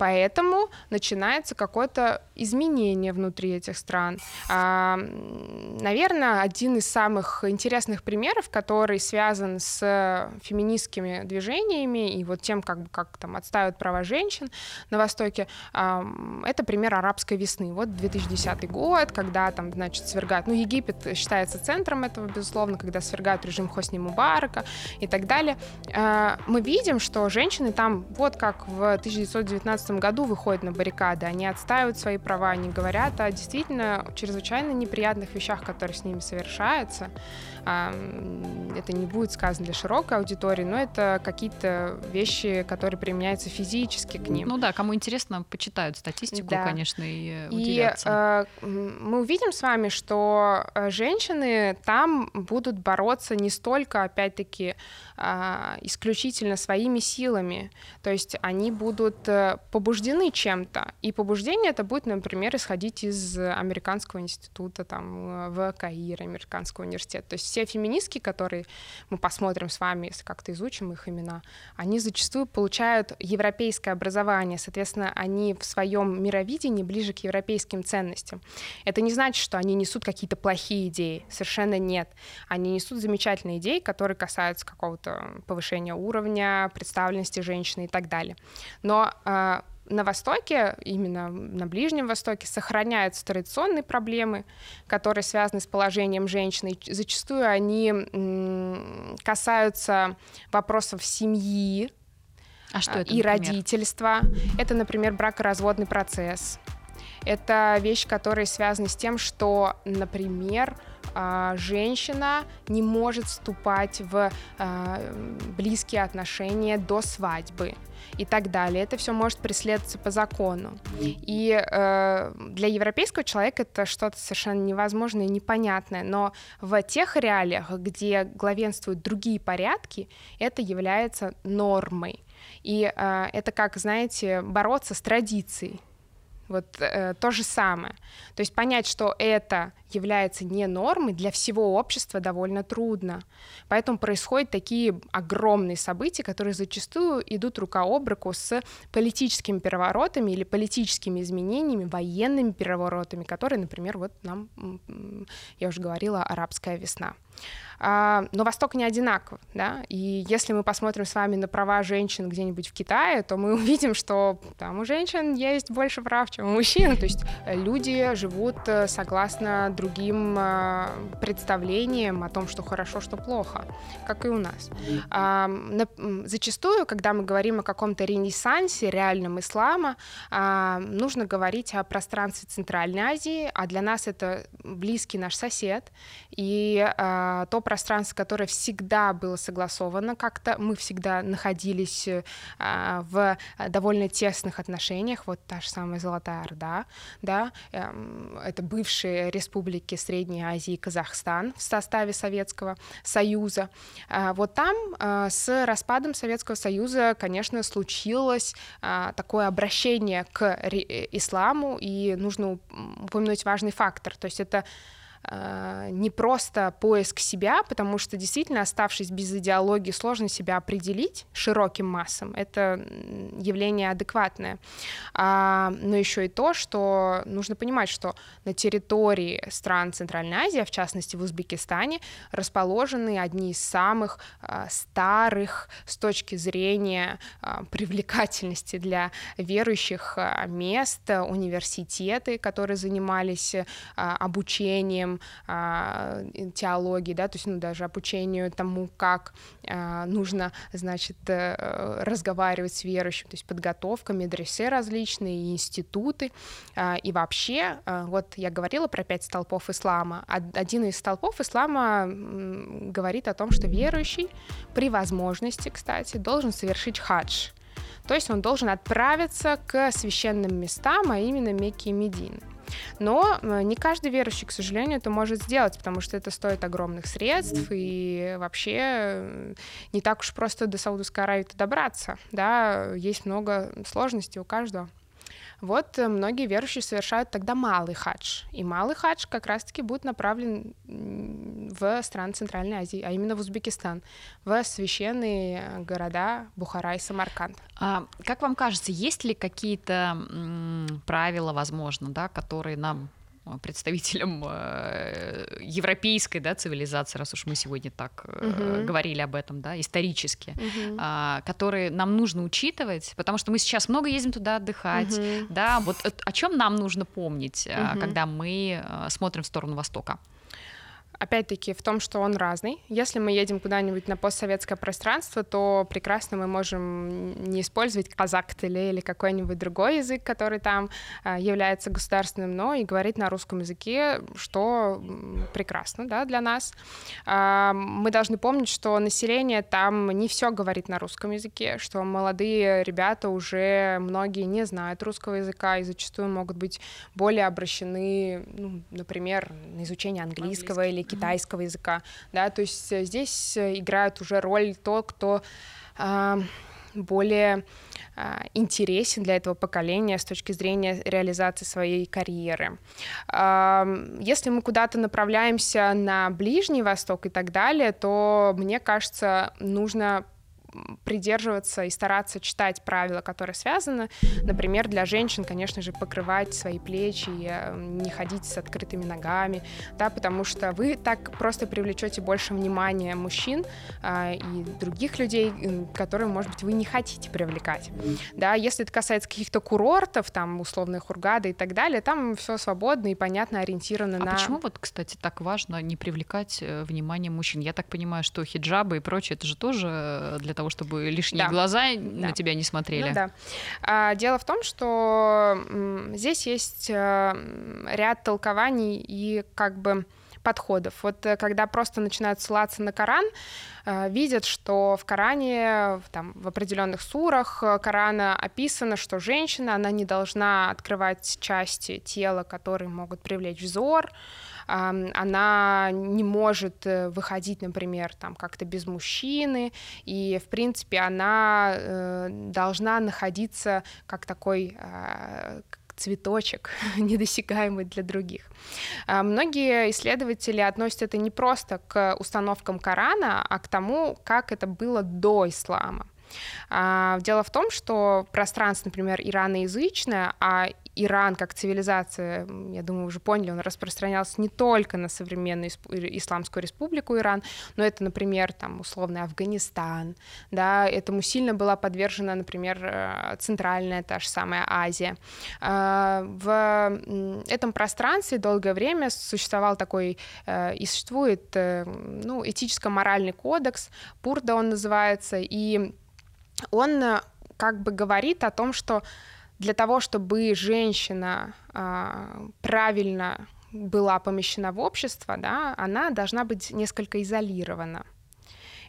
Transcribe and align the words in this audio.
Поэтому 0.01 0.71
начинается 0.89 1.53
какое-то 1.53 2.23
изменение 2.33 3.13
внутри 3.13 3.51
этих 3.51 3.77
стран. 3.77 4.17
А, 4.49 4.97
наверное, 4.97 6.41
один 6.41 6.77
из 6.77 6.89
самых 6.89 7.43
интересных 7.47 8.01
примеров, 8.01 8.49
который 8.49 8.99
связан 8.99 9.59
с 9.59 10.31
феминистскими 10.41 11.21
движениями 11.25 12.17
и 12.17 12.23
вот 12.23 12.41
тем, 12.41 12.63
как, 12.63 12.89
как 12.89 13.15
там 13.19 13.35
отстаивают 13.35 13.77
права 13.77 14.03
женщин 14.03 14.49
на 14.89 14.97
Востоке, 14.97 15.45
а, 15.71 16.03
это 16.47 16.63
пример 16.63 16.95
арабской 16.95 17.37
весны. 17.37 17.71
Вот 17.71 17.95
2010 17.95 18.71
год, 18.71 19.11
когда 19.11 19.51
там, 19.51 19.71
значит, 19.71 20.07
свергают, 20.07 20.47
ну, 20.47 20.53
Египет 20.53 21.15
считается 21.15 21.63
центром 21.63 22.05
этого, 22.05 22.25
безусловно, 22.25 22.79
когда 22.79 23.01
свергают 23.01 23.45
режим 23.45 23.69
Хосни 23.69 23.99
Мубарака 23.99 24.65
и 24.99 25.05
так 25.05 25.27
далее. 25.27 25.59
А, 25.93 26.39
мы 26.47 26.61
видим, 26.61 26.99
что 26.99 27.29
женщины 27.29 27.71
там, 27.71 28.03
вот 28.17 28.35
как 28.35 28.67
в 28.67 28.93
1919 28.93 29.90
году 29.99 30.25
выходят 30.25 30.63
на 30.63 30.71
баррикады, 30.71 31.25
они 31.25 31.45
отстаивают 31.45 31.97
свои 31.97 32.17
права, 32.17 32.51
они 32.51 32.69
говорят 32.69 33.19
о 33.19 33.31
действительно 33.31 34.05
чрезвычайно 34.15 34.71
неприятных 34.71 35.33
вещах, 35.35 35.63
которые 35.63 35.95
с 35.95 36.03
ними 36.03 36.19
совершаются. 36.19 37.09
Это 37.63 38.93
не 38.93 39.05
будет 39.05 39.31
сказано 39.31 39.65
для 39.65 39.73
широкой 39.73 40.17
аудитории, 40.17 40.63
но 40.63 40.77
это 40.77 41.21
какие-то 41.23 41.99
вещи, 42.11 42.65
которые 42.67 42.99
применяются 42.99 43.49
физически 43.49 44.17
к 44.17 44.27
ним. 44.29 44.47
Ну 44.47 44.57
да, 44.57 44.71
кому 44.71 44.95
интересно, 44.95 45.43
почитают 45.43 45.97
статистику, 45.97 46.47
да. 46.49 46.63
конечно, 46.63 47.03
и 47.05 47.47
удивятся. 47.49 48.47
И 48.61 48.65
э, 48.65 48.67
мы 48.67 49.21
увидим 49.21 49.51
с 49.51 49.61
вами, 49.61 49.89
что 49.89 50.65
э, 50.73 50.89
женщины 50.89 51.77
там 51.85 52.29
будут 52.33 52.79
бороться 52.79 53.35
не 53.35 53.49
столько, 53.49 54.03
опять-таки, 54.03 54.75
э, 55.17 55.77
исключительно 55.81 56.55
своими 56.55 56.99
силами, 56.99 57.71
то 58.01 58.11
есть 58.11 58.35
они 58.41 58.71
будут 58.71 59.27
э, 59.27 59.57
побуждены 59.71 60.31
чем-то, 60.31 60.93
и 61.01 61.11
побуждение 61.11 61.71
это 61.71 61.83
будет, 61.83 62.05
например, 62.05 62.55
исходить 62.55 63.03
из 63.03 63.37
американского 63.37 64.19
института 64.19 64.83
там 64.85 65.47
э, 65.47 65.49
в 65.49 65.73
Каире, 65.73 66.25
американского 66.25 66.85
университета, 66.85 67.29
то 67.29 67.33
есть 67.33 67.50
все 67.51 67.65
феминистки, 67.65 68.17
которые 68.17 68.65
мы 69.09 69.17
посмотрим 69.17 69.69
с 69.69 69.79
вами, 69.81 70.07
если 70.07 70.23
как-то 70.23 70.53
изучим 70.53 70.93
их 70.93 71.09
имена, 71.09 71.41
они 71.75 71.99
зачастую 71.99 72.45
получают 72.45 73.11
европейское 73.19 73.93
образование, 73.93 74.57
соответственно, 74.57 75.11
они 75.15 75.53
в 75.53 75.65
своем 75.65 76.23
мировидении 76.23 76.81
ближе 76.81 77.11
к 77.11 77.19
европейским 77.19 77.83
ценностям. 77.83 78.41
Это 78.85 79.01
не 79.01 79.11
значит, 79.11 79.43
что 79.43 79.57
они 79.57 79.75
несут 79.75 80.05
какие-то 80.05 80.37
плохие 80.37 80.87
идеи, 80.87 81.25
совершенно 81.29 81.77
нет. 81.77 82.09
Они 82.47 82.71
несут 82.71 83.01
замечательные 83.01 83.57
идеи, 83.57 83.79
которые 83.79 84.15
касаются 84.15 84.65
какого-то 84.65 85.41
повышения 85.45 85.93
уровня, 85.93 86.71
представленности 86.73 87.41
женщины 87.41 87.85
и 87.85 87.87
так 87.89 88.07
далее. 88.07 88.37
Но 88.81 89.11
э, 89.25 89.61
на 89.91 90.03
Востоке, 90.03 90.75
именно 90.83 91.29
на 91.29 91.67
Ближнем 91.67 92.07
Востоке, 92.07 92.47
сохраняются 92.47 93.25
традиционные 93.25 93.83
проблемы, 93.83 94.45
которые 94.87 95.23
связаны 95.23 95.59
с 95.59 95.67
положением 95.67 96.27
женщины. 96.27 96.77
Зачастую 96.87 97.47
они 97.47 99.15
касаются 99.23 100.15
вопросов 100.51 101.03
семьи 101.03 101.91
а 102.73 102.81
что 102.81 102.99
это, 102.99 103.11
и 103.11 103.17
например? 103.17 103.25
родительства. 103.25 104.21
Это, 104.57 104.73
например, 104.73 105.13
бракоразводный 105.13 105.85
процесс. 105.85 106.59
Это 107.25 107.77
вещи, 107.79 108.07
которые 108.07 108.45
связаны 108.45 108.87
с 108.87 108.95
тем, 108.95 109.17
что, 109.17 109.75
например, 109.85 110.75
женщина 111.57 112.43
не 112.67 112.81
может 112.81 113.25
вступать 113.25 114.01
в 114.01 114.31
а, 114.57 114.99
близкие 115.57 116.03
отношения 116.03 116.77
до 116.77 117.01
свадьбы 117.01 117.75
и 118.17 118.25
так 118.25 118.51
далее. 118.51 118.83
Это 118.83 118.97
все 118.97 119.13
может 119.13 119.39
преследоваться 119.39 119.97
по 119.97 120.11
закону. 120.11 120.77
И 120.99 121.51
э, 121.51 122.33
для 122.35 122.67
европейского 122.67 123.23
человека 123.23 123.63
это 123.63 123.85
что-то 123.85 124.17
совершенно 124.17 124.61
невозможное 124.61 125.25
и 125.25 125.29
непонятное. 125.29 126.03
Но 126.03 126.33
в 126.59 126.81
тех 126.83 127.15
реалиях, 127.15 127.71
где 127.71 128.23
главенствуют 128.23 129.01
другие 129.01 129.39
порядки, 129.39 130.09
это 130.39 130.61
является 130.61 131.33
нормой. 131.43 132.23
И 132.63 132.91
э, 132.93 133.27
это 133.33 133.51
как, 133.51 133.77
знаете, 133.77 134.41
бороться 134.41 134.93
с 134.93 135.01
традицией. 135.01 135.79
Вот 136.51 136.81
э, 136.81 137.13
то 137.13 137.31
же 137.31 137.43
самое. 137.43 137.95
То 138.35 138.41
есть 138.41 138.53
понять, 138.53 138.85
что 138.85 139.15
это 139.17 139.71
является 139.89 140.43
не 140.43 140.67
нормой, 140.67 141.13
для 141.13 141.31
всего 141.31 141.75
общества 141.75 142.19
довольно 142.19 142.61
трудно. 142.63 143.23
Поэтому 143.69 143.97
происходят 143.97 144.49
такие 144.49 144.99
огромные 145.11 145.77
события, 145.77 146.23
которые 146.23 146.53
зачастую 146.53 147.23
идут 147.25 147.57
рука 147.57 147.83
об 147.83 148.07
руку 148.09 148.33
с 148.33 148.61
политическими 148.91 149.59
переворотами 149.59 150.31
или 150.31 150.43
политическими 150.43 151.21
изменениями, 151.21 151.85
военными 151.85 152.51
переворотами, 152.51 153.23
которые, 153.23 153.59
например, 153.59 153.97
вот 153.97 154.11
нам, 154.23 154.49
я 155.57 155.69
уже 155.69 155.81
говорила, 155.81 156.21
арабская 156.21 156.75
весна. 156.75 157.13
А, 157.83 158.25
но 158.31 158.43
Восток 158.43 158.75
не 158.75 158.83
одинаков, 158.83 159.39
да, 159.55 159.83
и 159.89 160.23
если 160.29 160.53
мы 160.53 160.61
посмотрим 160.61 161.03
с 161.03 161.15
вами 161.15 161.35
на 161.35 161.47
права 161.47 161.81
женщин 161.81 162.29
где-нибудь 162.29 162.67
в 162.67 162.73
Китае, 162.73 163.23
то 163.23 163.37
мы 163.37 163.53
увидим, 163.55 163.95
что 163.95 164.39
там 164.59 164.79
у 164.79 164.85
женщин 164.85 165.33
есть 165.33 165.71
больше 165.71 166.03
прав, 166.03 166.29
чем 166.29 166.45
у 166.45 166.49
мужчин, 166.51 166.95
то 166.95 167.05
есть 167.05 167.25
э, 167.47 167.55
люди 167.55 168.13
живут 168.13 168.57
э, 168.67 168.87
согласно 168.87 169.73
другим 169.75 170.35
э, 170.37 170.89
представлениям 171.21 172.23
о 172.23 172.29
том, 172.29 172.47
что 172.47 172.61
хорошо, 172.61 173.01
что 173.01 173.17
плохо, 173.17 173.65
как 174.05 174.25
и 174.25 174.29
у 174.29 174.37
нас. 174.37 174.69
А, 175.09 175.49
зачастую, 176.25 176.85
когда 176.85 177.13
мы 177.13 177.23
говорим 177.23 177.61
о 177.61 177.63
каком-то 177.63 178.05
ренессансе 178.05 178.91
реальном 178.91 179.39
ислама, 179.39 179.95
а, 180.29 180.77
нужно 180.77 181.25
говорить 181.25 181.73
о 181.73 181.83
пространстве 181.83 182.47
Центральной 182.47 183.01
Азии, 183.01 183.49
а 183.55 183.65
для 183.65 183.81
нас 183.81 184.05
это 184.05 184.45
близкий 184.63 185.17
наш 185.17 185.35
сосед, 185.35 185.91
и 186.29 186.87
то 186.95 187.61
пространство, 187.71 188.15
которое 188.15 188.47
всегда 188.47 189.13
было 189.13 189.37
согласовано 189.37 190.17
как-то, 190.17 190.57
мы 190.59 190.75
всегда 190.75 191.21
находились 191.21 192.05
а, 192.59 193.05
в 193.09 193.37
довольно 193.69 194.09
тесных 194.09 194.59
отношениях, 194.59 195.25
вот 195.25 195.39
та 195.47 195.61
же 195.61 195.69
самая 195.69 195.97
Золотая 196.01 196.41
Орда, 196.41 196.85
да, 197.21 197.53
эм, 197.71 198.37
это 198.43 198.61
бывшие 198.61 199.31
республики 199.31 199.95
Средней 199.95 200.43
Азии 200.43 200.73
и 200.73 200.77
Казахстан 200.77 201.53
в 201.55 201.61
составе 201.61 202.11
Советского 202.11 202.75
Союза. 203.03 203.69
А, 204.09 204.33
вот 204.33 204.53
там 204.53 204.75
а, 204.99 205.29
с 205.29 205.65
распадом 205.65 206.13
Советского 206.13 206.55
Союза, 206.55 207.15
конечно, 207.17 207.63
случилось 207.63 208.53
такое 209.15 209.47
обращение 209.47 210.25
к 210.33 210.41
э, 210.43 211.07
исламу, 211.13 211.77
и 211.79 212.15
нужно 212.15 212.59
упомянуть 213.01 213.45
важный 213.45 213.71
фактор, 213.71 214.17
то 214.17 214.25
есть 214.25 214.41
это 214.41 214.65
Э, 214.65 214.65
не 215.29 216.09
просто 216.09 216.73
поиск 216.79 217.19
себя, 217.19 217.63
потому 217.63 217.97
что 217.97 218.17
действительно, 218.17 218.61
оставшись 218.61 219.11
без 219.11 219.33
идеологии, 219.33 219.91
сложно 219.91 220.27
себя 220.27 220.57
определить 220.57 221.25
широким 221.33 221.87
массам. 221.87 222.33
Это 222.33 222.83
явление 223.39 223.91
адекватное. 223.91 224.57
А, 225.13 225.71
но 225.81 225.95
еще 225.95 226.25
и 226.25 226.29
то, 226.29 226.53
что 226.53 227.21
нужно 227.25 227.55
понимать, 227.55 227.89
что 227.89 228.15
на 228.45 228.53
территории 228.53 229.43
стран 229.49 229.93
Центральной 229.93 230.37
Азии, 230.37 230.59
а 230.59 230.65
в 230.65 230.71
частности 230.71 231.15
в 231.15 231.21
Узбекистане, 231.21 231.99
расположены 232.31 233.19
одни 233.19 233.51
из 233.51 233.59
самых 233.59 234.19
а, 234.41 234.67
старых 234.69 235.69
с 235.85 235.97
точки 235.97 236.35
зрения 236.35 237.19
а, 237.41 237.63
привлекательности 237.65 238.77
для 238.77 239.11
верующих 239.37 240.15
а, 240.17 240.45
мест, 240.47 241.01
университеты, 241.09 242.37
которые 242.37 242.77
занимались 242.77 243.55
а, 243.95 244.15
обучением 244.17 245.10
обучением 245.11 245.19
а, 245.47 246.23
теологии, 246.53 247.13
да, 247.13 247.27
то 247.27 247.37
есть, 247.37 247.47
ну, 247.47 247.57
даже 247.57 247.83
обучению 247.83 248.51
тому, 248.51 248.89
как 248.97 249.33
а, 249.67 250.05
нужно, 250.05 250.51
значит, 250.73 251.17
а, 251.27 252.03
разговаривать 252.03 252.73
с 252.73 252.83
верующим, 252.83 253.27
то 253.29 253.33
есть 253.33 253.45
подготовка, 253.45 254.13
медресе 254.13 254.69
различные, 254.69 255.53
институты, 255.53 256.31
а, 256.75 256.95
и 256.95 257.11
вообще, 257.11 257.77
вот 257.85 258.33
я 258.37 258.49
говорила 258.49 258.87
про 258.87 259.03
пять 259.03 259.23
столпов 259.23 259.69
ислама, 259.69 260.23
один 260.27 260.85
из 260.85 260.97
столпов 260.97 261.39
ислама 261.41 262.07
говорит 262.07 263.27
о 263.27 263.33
том, 263.33 263.51
что 263.51 263.67
верующий 263.67 264.29
при 264.73 264.89
возможности, 264.89 265.69
кстати, 265.69 266.17
должен 266.17 266.51
совершить 266.51 266.99
хадж, 266.99 267.49
то 268.07 268.13
есть 268.13 268.29
он 268.29 268.41
должен 268.41 268.69
отправиться 268.69 269.59
к 269.67 269.91
священным 269.91 270.55
местам, 270.55 271.11
а 271.11 271.19
именно 271.19 271.53
Мекке 271.53 271.91
и 271.91 271.93
Медин. 271.93 272.39
Но 272.99 273.37
э, 273.41 273.61
не 273.63 273.75
каждый 273.75 274.11
верующий, 274.11 274.47
к 274.47 274.51
сожалению, 274.51 274.97
это 274.97 275.09
может 275.09 275.43
сделать, 275.43 275.77
потому 275.77 276.01
что 276.01 276.17
это 276.17 276.31
стоит 276.31 276.63
огромных 276.63 277.05
средств, 277.05 277.67
и 277.69 278.35
вообще 278.37 278.77
э, 278.79 279.53
не 279.93 280.01
так 280.01 280.21
уж 280.21 280.33
просто 280.33 280.67
до 280.67 280.77
Саудовской 280.77 281.23
Аравии 281.23 281.47
добраться, 281.53 282.17
да, 282.31 282.93
есть 282.95 283.25
много 283.25 283.71
сложностей 283.85 284.39
у 284.39 284.43
каждого. 284.43 284.89
Вот 285.61 285.97
э, 285.99 286.07
многие 286.07 286.47
верующие 286.47 286.81
совершают 286.81 287.29
тогда 287.29 287.55
малый 287.55 287.93
хадж. 287.93 288.43
И 288.51 288.63
малый 288.63 288.95
хадж 288.95 289.25
как 289.29 289.45
раз-таки 289.45 289.81
будет 289.81 290.03
направлен 290.03 290.73
в 290.85 292.01
страны 292.03 292.33
Центральной 292.33 292.77
Азии, 292.77 293.01
а 293.01 293.11
именно 293.11 293.35
в 293.35 293.39
Узбекистан, 293.39 294.01
в 294.43 294.63
священные 294.63 295.79
города 295.79 296.47
Бухара 296.55 296.95
и 296.95 296.99
Самарканд. 296.99 297.57
А, 297.79 298.05
как 298.25 298.41
вам 298.41 298.55
кажется, 298.55 298.91
есть 298.91 299.23
ли 299.23 299.33
какие-то 299.33 300.17
правила, 301.05 301.53
возможно, 301.53 302.09
да, 302.09 302.27
которые 302.27 302.77
нам 302.77 303.09
Э, 303.45 303.57
представителям 303.61 304.43
э, 304.45 305.45
европейской 305.61 306.39
да, 306.39 306.53
цивилизации, 306.53 307.17
раз 307.17 307.33
уж 307.33 307.45
мы 307.45 307.55
сегодня 307.55 307.89
так 307.89 308.23
uh-huh. 308.25 308.85
говорили 308.85 309.21
об 309.21 309.35
этом, 309.35 309.61
да, 309.61 309.79
исторически, 309.79 310.51
uh-huh. 310.51 311.41
которые 311.43 311.89
нам 311.89 312.17
нужно 312.17 312.43
учитывать, 312.43 313.13
потому 313.15 313.37
что 313.37 313.51
мы 313.51 313.57
сейчас 313.57 313.89
много 313.89 314.09
ездим 314.09 314.31
туда 314.31 314.57
отдыхать, 314.57 315.17
uh-huh. 315.17 315.47
да, 315.49 315.79
вот 315.79 315.97
о 316.23 316.31
чем 316.31 316.55
нам 316.57 316.75
нужно 316.75 317.05
помнить, 317.05 317.67
uh-huh. 317.67 317.99
когда 317.99 318.25
мы 318.25 318.83
смотрим 319.09 319.43
в 319.43 319.47
сторону 319.47 319.75
Востока 319.75 320.19
опять-таки, 321.21 321.73
в 321.73 321.81
том, 321.83 321.99
что 321.99 322.19
он 322.19 322.35
разный. 322.35 322.81
Если 322.89 323.19
мы 323.19 323.31
едем 323.31 323.59
куда-нибудь 323.59 324.07
на 324.07 324.17
постсоветское 324.17 324.75
пространство, 324.75 325.43
то 325.43 325.85
прекрасно 325.87 326.35
мы 326.37 326.47
можем 326.47 327.43
не 327.43 327.61
использовать 327.61 328.09
казак 328.09 328.51
или 328.63 329.01
какой-нибудь 329.01 329.57
другой 329.57 329.97
язык, 329.97 330.23
который 330.23 330.59
там 330.59 330.89
а, 331.23 331.39
является 331.39 331.91
государственным, 331.91 332.55
но 332.55 332.73
и 332.73 332.83
говорить 332.83 333.17
на 333.17 333.29
русском 333.29 333.59
языке, 333.59 334.21
что 334.35 335.01
прекрасно 335.53 336.07
да, 336.07 336.25
для 336.25 336.41
нас. 336.41 336.73
А, 337.25 337.73
мы 337.73 338.09
должны 338.09 338.37
помнить, 338.37 338.67
что 338.67 338.97
население 338.97 339.61
там 339.61 340.09
не 340.11 340.27
все 340.27 340.49
говорит 340.49 340.89
на 340.89 340.97
русском 340.97 341.31
языке, 341.31 341.77
что 341.77 342.03
молодые 342.03 342.83
ребята 342.83 343.29
уже 343.29 343.99
многие 343.99 344.43
не 344.43 344.65
знают 344.65 345.03
русского 345.03 345.35
языка 345.35 345.77
и 345.77 345.83
зачастую 345.83 346.29
могут 346.29 346.57
быть 346.57 346.81
более 347.13 347.45
обращены, 347.45 348.43
ну, 348.53 348.81
например, 348.89 349.51
на 349.75 349.83
изучение 349.83 350.23
английского 350.23 350.81
Английский. 350.81 351.01
или 351.01 351.10
китайского 351.11 351.61
языка, 351.61 352.01
да, 352.31 352.49
то 352.49 352.61
есть 352.61 352.91
э, 352.91 353.03
здесь 353.03 353.57
э, 353.57 353.77
играет 353.79 354.21
уже 354.21 354.39
роль 354.41 354.75
то, 354.75 355.03
кто 355.03 355.41
э, 355.97 356.41
более 356.93 357.63
э, 358.15 358.21
интересен 358.53 359.23
для 359.23 359.37
этого 359.37 359.53
поколения 359.53 360.17
с 360.17 360.25
точки 360.25 360.51
зрения 360.51 361.01
реализации 361.05 361.65
своей 361.65 362.05
карьеры. 362.05 362.77
Э, 363.31 364.17
если 364.19 364.49
мы 364.49 364.61
куда-то 364.61 364.97
направляемся 364.97 365.93
на 365.93 366.29
Ближний 366.29 366.83
Восток 366.83 367.25
и 367.25 367.29
так 367.29 367.51
далее, 367.51 367.91
то 367.91 368.53
мне 368.57 368.79
кажется, 368.79 369.53
нужно 369.59 370.25
придерживаться 371.03 371.83
и 371.83 371.89
стараться 371.89 372.39
читать 372.39 372.83
правила, 372.83 373.21
которые 373.21 373.53
связаны. 373.53 374.09
Например, 374.43 374.87
для 374.87 375.05
женщин, 375.05 375.43
конечно 375.43 375.81
же, 375.81 375.91
покрывать 375.91 376.53
свои 376.53 376.79
плечи, 376.79 377.29
э, 377.29 377.75
не 377.75 378.09
ходить 378.09 378.45
с 378.45 378.57
открытыми 378.57 379.05
ногами, 379.05 379.63
да, 379.97 380.09
потому 380.09 380.43
что 380.43 380.71
вы 380.71 380.95
так 380.95 381.31
просто 381.37 381.67
привлечете 381.67 382.21
больше 382.21 382.53
внимания 382.53 383.15
мужчин 383.15 383.65
а, 384.01 384.33
и 384.33 384.63
других 384.79 385.19
людей, 385.19 385.53
которые, 385.93 386.27
может 386.27 386.51
быть, 386.51 386.63
вы 386.63 386.73
не 386.73 386.85
хотите 386.85 387.29
привлекать. 387.29 387.91
Да, 388.33 388.53
если 388.53 388.83
это 388.83 388.91
касается 388.91 389.29
каких-то 389.29 389.59
курортов, 389.59 390.31
там, 390.31 390.61
условные 390.61 390.99
хургады 390.99 391.49
и 391.49 391.53
так 391.53 391.73
далее, 391.73 392.01
там 392.01 392.35
все 392.35 392.57
свободно 392.57 393.11
и 393.11 393.15
понятно 393.15 393.59
ориентировано 393.59 394.17
а 394.17 394.25
на... 394.25 394.31
почему 394.33 394.59
вот, 394.59 394.77
кстати, 394.79 395.17
так 395.19 395.41
важно 395.41 395.81
не 395.81 395.95
привлекать 395.95 396.59
э, 396.61 396.83
внимание 396.83 397.31
мужчин? 397.31 397.61
Я 397.61 397.73
так 397.73 397.87
понимаю, 397.87 398.23
что 398.23 398.43
хиджабы 398.43 398.97
и 398.97 398.99
прочее, 398.99 399.35
это 399.35 399.47
же 399.47 399.55
тоже 399.55 400.37
для 400.39 400.53
того, 400.53 400.60
того, 400.61 400.69
чтобы 400.69 401.09
лишние 401.09 401.45
да. 401.45 401.49
глаза 401.49 401.95
да. 401.95 402.27
на 402.27 402.31
тебя 402.31 402.53
не 402.53 402.63
смотрели. 402.63 403.09
Ну, 403.09 403.13
да. 403.15 403.31
а, 403.81 404.15
дело 404.15 404.37
в 404.37 404.45
том, 404.45 404.61
что 404.63 405.57
здесь 406.13 406.45
есть 406.45 406.91
а, 406.93 407.35
ряд 407.91 408.23
толкований 408.23 409.03
и 409.07 409.43
как 409.55 409.77
бы 409.77 410.05
подходов. 410.43 411.03
Вот 411.03 411.23
э, 411.25 411.37
когда 411.37 411.67
просто 411.67 412.01
начинают 412.01 412.41
ссылаться 412.41 412.81
на 412.81 412.91
Коран, 412.91 413.25
э, 413.85 414.09
видят, 414.09 414.43
что 414.43 414.97
в 414.97 415.05
Коране, 415.05 416.01
там, 416.11 416.33
в 416.33 416.47
определенных 416.47 417.01
сурах 417.01 417.63
Корана 417.83 418.35
описано, 418.35 418.95
что 418.95 419.19
женщина, 419.19 419.75
она 419.75 419.91
не 419.91 420.03
должна 420.03 420.71
открывать 420.71 421.37
части 421.39 421.99
тела, 421.99 422.41
которые 422.41 422.89
могут 422.89 423.21
привлечь 423.21 423.61
взор, 423.61 424.09
она 424.71 425.89
не 425.91 426.23
может 426.23 426.85
э, 426.85 427.09
выходить, 427.09 427.61
например, 427.61 428.15
там 428.15 428.35
как-то 428.35 428.65
без 428.65 428.87
мужчины, 428.87 429.73
и, 430.05 430.39
в 430.43 430.49
принципе, 430.49 430.99
она 430.99 431.73
э, 431.75 432.29
должна 432.31 432.99
находиться 432.99 433.83
как 434.05 434.25
такой 434.25 434.77
а, 434.79 435.61
цветочек, 435.95 436.69
недосягаемый 436.97 437.85
для 437.85 438.03
других. 438.03 438.49
А, 439.07 439.23
многие 439.23 439.89
исследователи 439.89 440.61
относят 440.61 441.01
это 441.01 441.17
не 441.17 441.31
просто 441.31 441.79
к 441.87 442.15
установкам 442.19 442.79
Корана, 442.79 443.45
а 443.47 443.59
к 443.59 443.67
тому, 443.67 444.17
как 444.23 444.51
это 444.51 444.67
было 444.67 445.03
до 445.03 445.47
ислама. 445.47 446.07
А, 446.69 447.19
дело 447.21 447.43
в 447.43 447.49
том, 447.49 447.71
что 447.71 448.27
пространство, 448.31 448.89
например, 448.89 449.19
ираноязычное, 449.21 450.33
а 450.39 450.67
Иран 450.95 451.35
как 451.35 451.53
цивилизация, 451.53 452.47
я 452.71 452.83
думаю, 452.83 453.05
уже 453.05 453.19
поняли, 453.19 453.51
он 453.51 453.59
распространялся 453.59 454.41
не 454.41 454.49
только 454.49 454.97
на 454.97 455.07
современную 455.07 455.69
Исламскую 455.89 456.63
республику 456.63 457.17
Иран, 457.17 457.43
но 457.77 457.83
это, 457.83 458.03
например, 458.03 458.51
там 458.51 458.81
условный 458.81 459.21
Афганистан, 459.21 460.15
да, 460.51 460.87
этому 460.87 461.21
сильно 461.21 461.53
была 461.53 461.75
подвержена, 461.75 462.35
например, 462.35 462.79
э, 462.81 463.35
центральная 463.39 464.03
та 464.03 464.19
же 464.19 464.27
самая 464.27 464.65
Азия. 464.67 465.15
А, 465.61 466.23
в 466.25 466.99
этом 467.47 467.71
пространстве 467.71 468.37
долгое 468.37 468.73
время 468.73 469.09
существовал 469.09 469.77
такой 469.77 470.17
э, 470.45 470.75
и 470.75 470.85
существует 470.85 471.55
э, 471.55 471.85
ну, 471.85 472.43
этическо-моральный 472.43 473.33
кодекс, 473.33 473.89
Пурда 474.21 474.55
он 474.55 474.69
называется, 474.69 475.37
и 475.39 475.93
он 476.69 477.21
как 477.57 477.81
бы 477.81 477.91
говорит 477.91 478.43
о 478.43 478.51
том, 478.51 478.73
что 478.73 479.03
для 479.59 479.73
того, 479.73 479.99
чтобы 479.99 480.55
женщина 480.55 481.53
а, 481.73 482.47
правильно 482.61 483.47
была 483.71 484.19
помещена 484.19 484.71
в 484.71 484.79
общество, 484.79 485.37
да, 485.37 485.73
она 485.77 486.09
должна 486.09 486.43
быть 486.43 486.71
несколько 486.71 487.21
изолирована. 487.21 488.05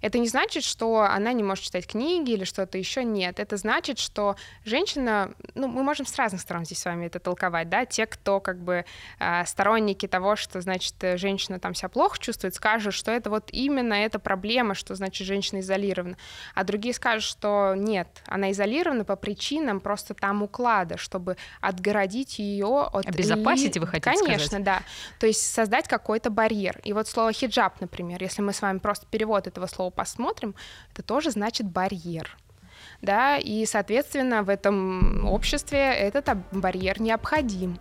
Это 0.02 0.18
не 0.18 0.28
значит, 0.28 0.64
что 0.64 1.02
она 1.02 1.32
не 1.32 1.42
может 1.42 1.64
читать 1.64 1.86
книги 1.86 2.32
или 2.32 2.44
что-то 2.44 2.76
еще. 2.76 3.04
Нет, 3.04 3.40
это 3.40 3.56
значит, 3.56 3.98
что 3.98 4.36
женщина, 4.64 5.32
ну, 5.54 5.68
мы 5.68 5.82
можем 5.82 6.04
с 6.04 6.16
разных 6.16 6.40
сторон 6.42 6.64
здесь 6.64 6.80
с 6.80 6.84
вами 6.84 7.06
это 7.06 7.20
толковать, 7.20 7.68
да, 7.68 7.86
те, 7.86 8.06
кто 8.06 8.40
как 8.40 8.58
бы 8.58 8.84
а, 9.18 9.46
сторонники 9.46 10.06
того, 10.06 10.36
что, 10.36 10.60
значит, 10.60 10.94
женщина 11.14 11.60
там 11.60 11.74
себя 11.74 11.88
плохо 11.88 12.18
чувствует, 12.18 12.54
скажут, 12.54 12.94
что 12.94 13.12
это 13.12 13.30
вот 13.30 13.48
именно 13.52 13.94
эта 13.94 14.18
проблема, 14.18 14.74
что, 14.74 14.94
значит, 14.96 15.26
женщина 15.26 15.60
изолирована, 15.60 16.16
а 16.54 16.64
другие 16.64 16.94
скажут, 16.94 17.22
что 17.22 17.74
нет, 17.76 18.08
она 18.26 18.50
изолирована 18.50 19.04
по 19.04 19.14
причинам 19.14 19.80
просто 19.80 20.14
там 20.14 20.42
уклада, 20.42 20.96
чтобы 20.96 21.36
отгородить 21.60 22.40
ее 22.40 22.88
от... 22.92 23.06
Обезопасить, 23.06 23.76
ли... 23.76 23.80
вы 23.80 23.86
хотите 23.86 24.10
Конечно, 24.10 24.46
сказать? 24.46 24.64
да. 24.64 24.82
То 25.20 25.28
есть 25.28 25.42
создать 25.42 25.86
какой-то 25.86 26.30
барьер. 26.30 26.80
И 26.82 26.92
вот 26.92 27.06
слово 27.06 27.32
хиджаб, 27.32 27.80
например, 27.80 28.20
если 28.20 28.42
мы 28.42 28.52
с 28.52 28.60
вами 28.60 28.78
просто 28.78 29.06
перевод 29.06 29.46
этого 29.46 29.66
слова 29.66 29.91
посмотрим, 29.92 30.54
это 30.92 31.02
тоже 31.02 31.30
значит 31.30 31.66
барьер 31.66 32.36
да, 33.02 33.36
и, 33.36 33.66
соответственно, 33.66 34.44
в 34.44 34.48
этом 34.48 35.26
обществе 35.26 35.78
этот 35.78 36.36
барьер 36.52 37.00
необходим. 37.00 37.78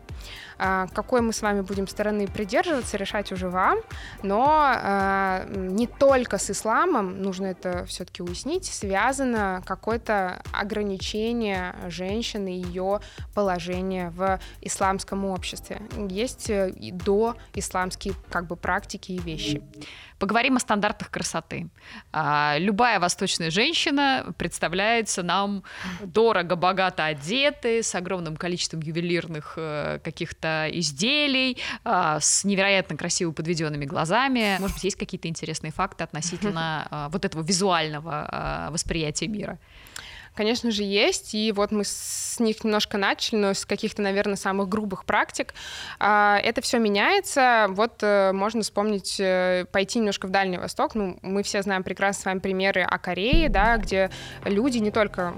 А, 0.64 0.86
какой 0.94 1.22
мы 1.22 1.34
с 1.34 1.42
вами 1.42 1.62
будем 1.62 1.88
стороны 1.88 2.28
придерживаться, 2.28 2.96
решать 2.96 3.32
уже 3.32 3.50
вам, 3.50 3.80
но 4.22 4.46
а, 4.48 5.44
не 5.48 5.88
только 5.88 6.38
с 6.38 6.52
исламом, 6.52 7.20
нужно 7.20 7.48
это 7.48 7.84
все-таки 7.86 8.22
уяснить, 8.22 8.66
связано 8.66 9.64
какое-то 9.66 10.44
ограничение 10.54 11.74
женщины, 11.88 12.50
ее 12.50 13.00
положение 13.34 14.12
в 14.12 14.40
исламском 14.62 15.26
обществе. 15.26 15.82
Есть 15.98 16.52
э, 16.52 16.70
и 16.70 16.92
до 16.92 17.38
исламские 17.56 18.14
как 18.30 18.46
бы 18.46 18.56
практики 18.56 19.14
и 19.14 19.18
вещи. 19.18 19.64
Поговорим 20.20 20.58
о 20.58 20.60
стандартах 20.60 21.10
красоты. 21.10 21.70
А, 22.14 22.56
любая 22.60 23.00
восточная 23.00 23.50
женщина 23.50 24.28
представляется 24.38 25.24
нам 25.24 25.64
дорого, 26.04 26.56
богато 26.56 27.06
одетой, 27.06 27.82
с 27.82 27.96
огромным 27.96 28.38
количеством 28.38 28.82
ювелирных 28.82 29.54
э, 29.58 29.98
каких-то 30.04 30.51
изделий, 30.72 31.58
а, 31.84 32.20
с 32.20 32.44
невероятно 32.44 32.98
красиво 32.98 33.32
подведенными 33.32 33.86
глазами. 33.86 34.58
Может 34.60 34.78
быть, 34.78 34.84
есть 34.84 34.98
какие-то 34.98 35.28
интересные 35.28 35.72
факты 35.72 36.04
относительно 36.04 36.88
а, 36.90 37.10
вот 37.10 37.26
этого 37.26 37.44
визуального 37.44 38.70
восприятия 38.72 39.28
мира? 39.28 39.60
Конечно 40.36 40.72
же, 40.72 40.84
есть, 40.84 41.36
и 41.36 41.52
вот 41.52 41.72
мы 41.72 41.84
с 41.84 42.38
них 42.40 42.64
немножко 42.64 42.98
начали, 42.98 43.38
но 43.38 43.54
с 43.54 43.66
каких-то, 43.66 44.02
наверное, 44.02 44.38
самых 44.38 44.70
грубых 44.70 45.04
практик. 45.04 45.54
А, 46.00 46.40
это 46.42 46.62
все 46.62 46.80
меняется. 46.80 47.68
Вот 47.70 48.02
э, 48.02 48.32
можно 48.32 48.62
вспомнить, 48.62 49.20
э, 49.20 49.66
пойти 49.72 50.00
немножко 50.00 50.28
в 50.28 50.30
Дальний 50.30 50.58
Восток. 50.58 50.96
Ну, 50.96 51.20
мы 51.22 51.44
все 51.44 51.62
знаем 51.62 51.84
прекрасно 51.84 52.22
с 52.22 52.26
вами 52.26 52.40
примеры 52.40 52.82
о 52.82 52.98
Корее, 52.98 53.50
да, 53.50 53.76
где 53.76 54.10
люди, 54.46 54.78
не 54.78 54.92
только 54.92 55.34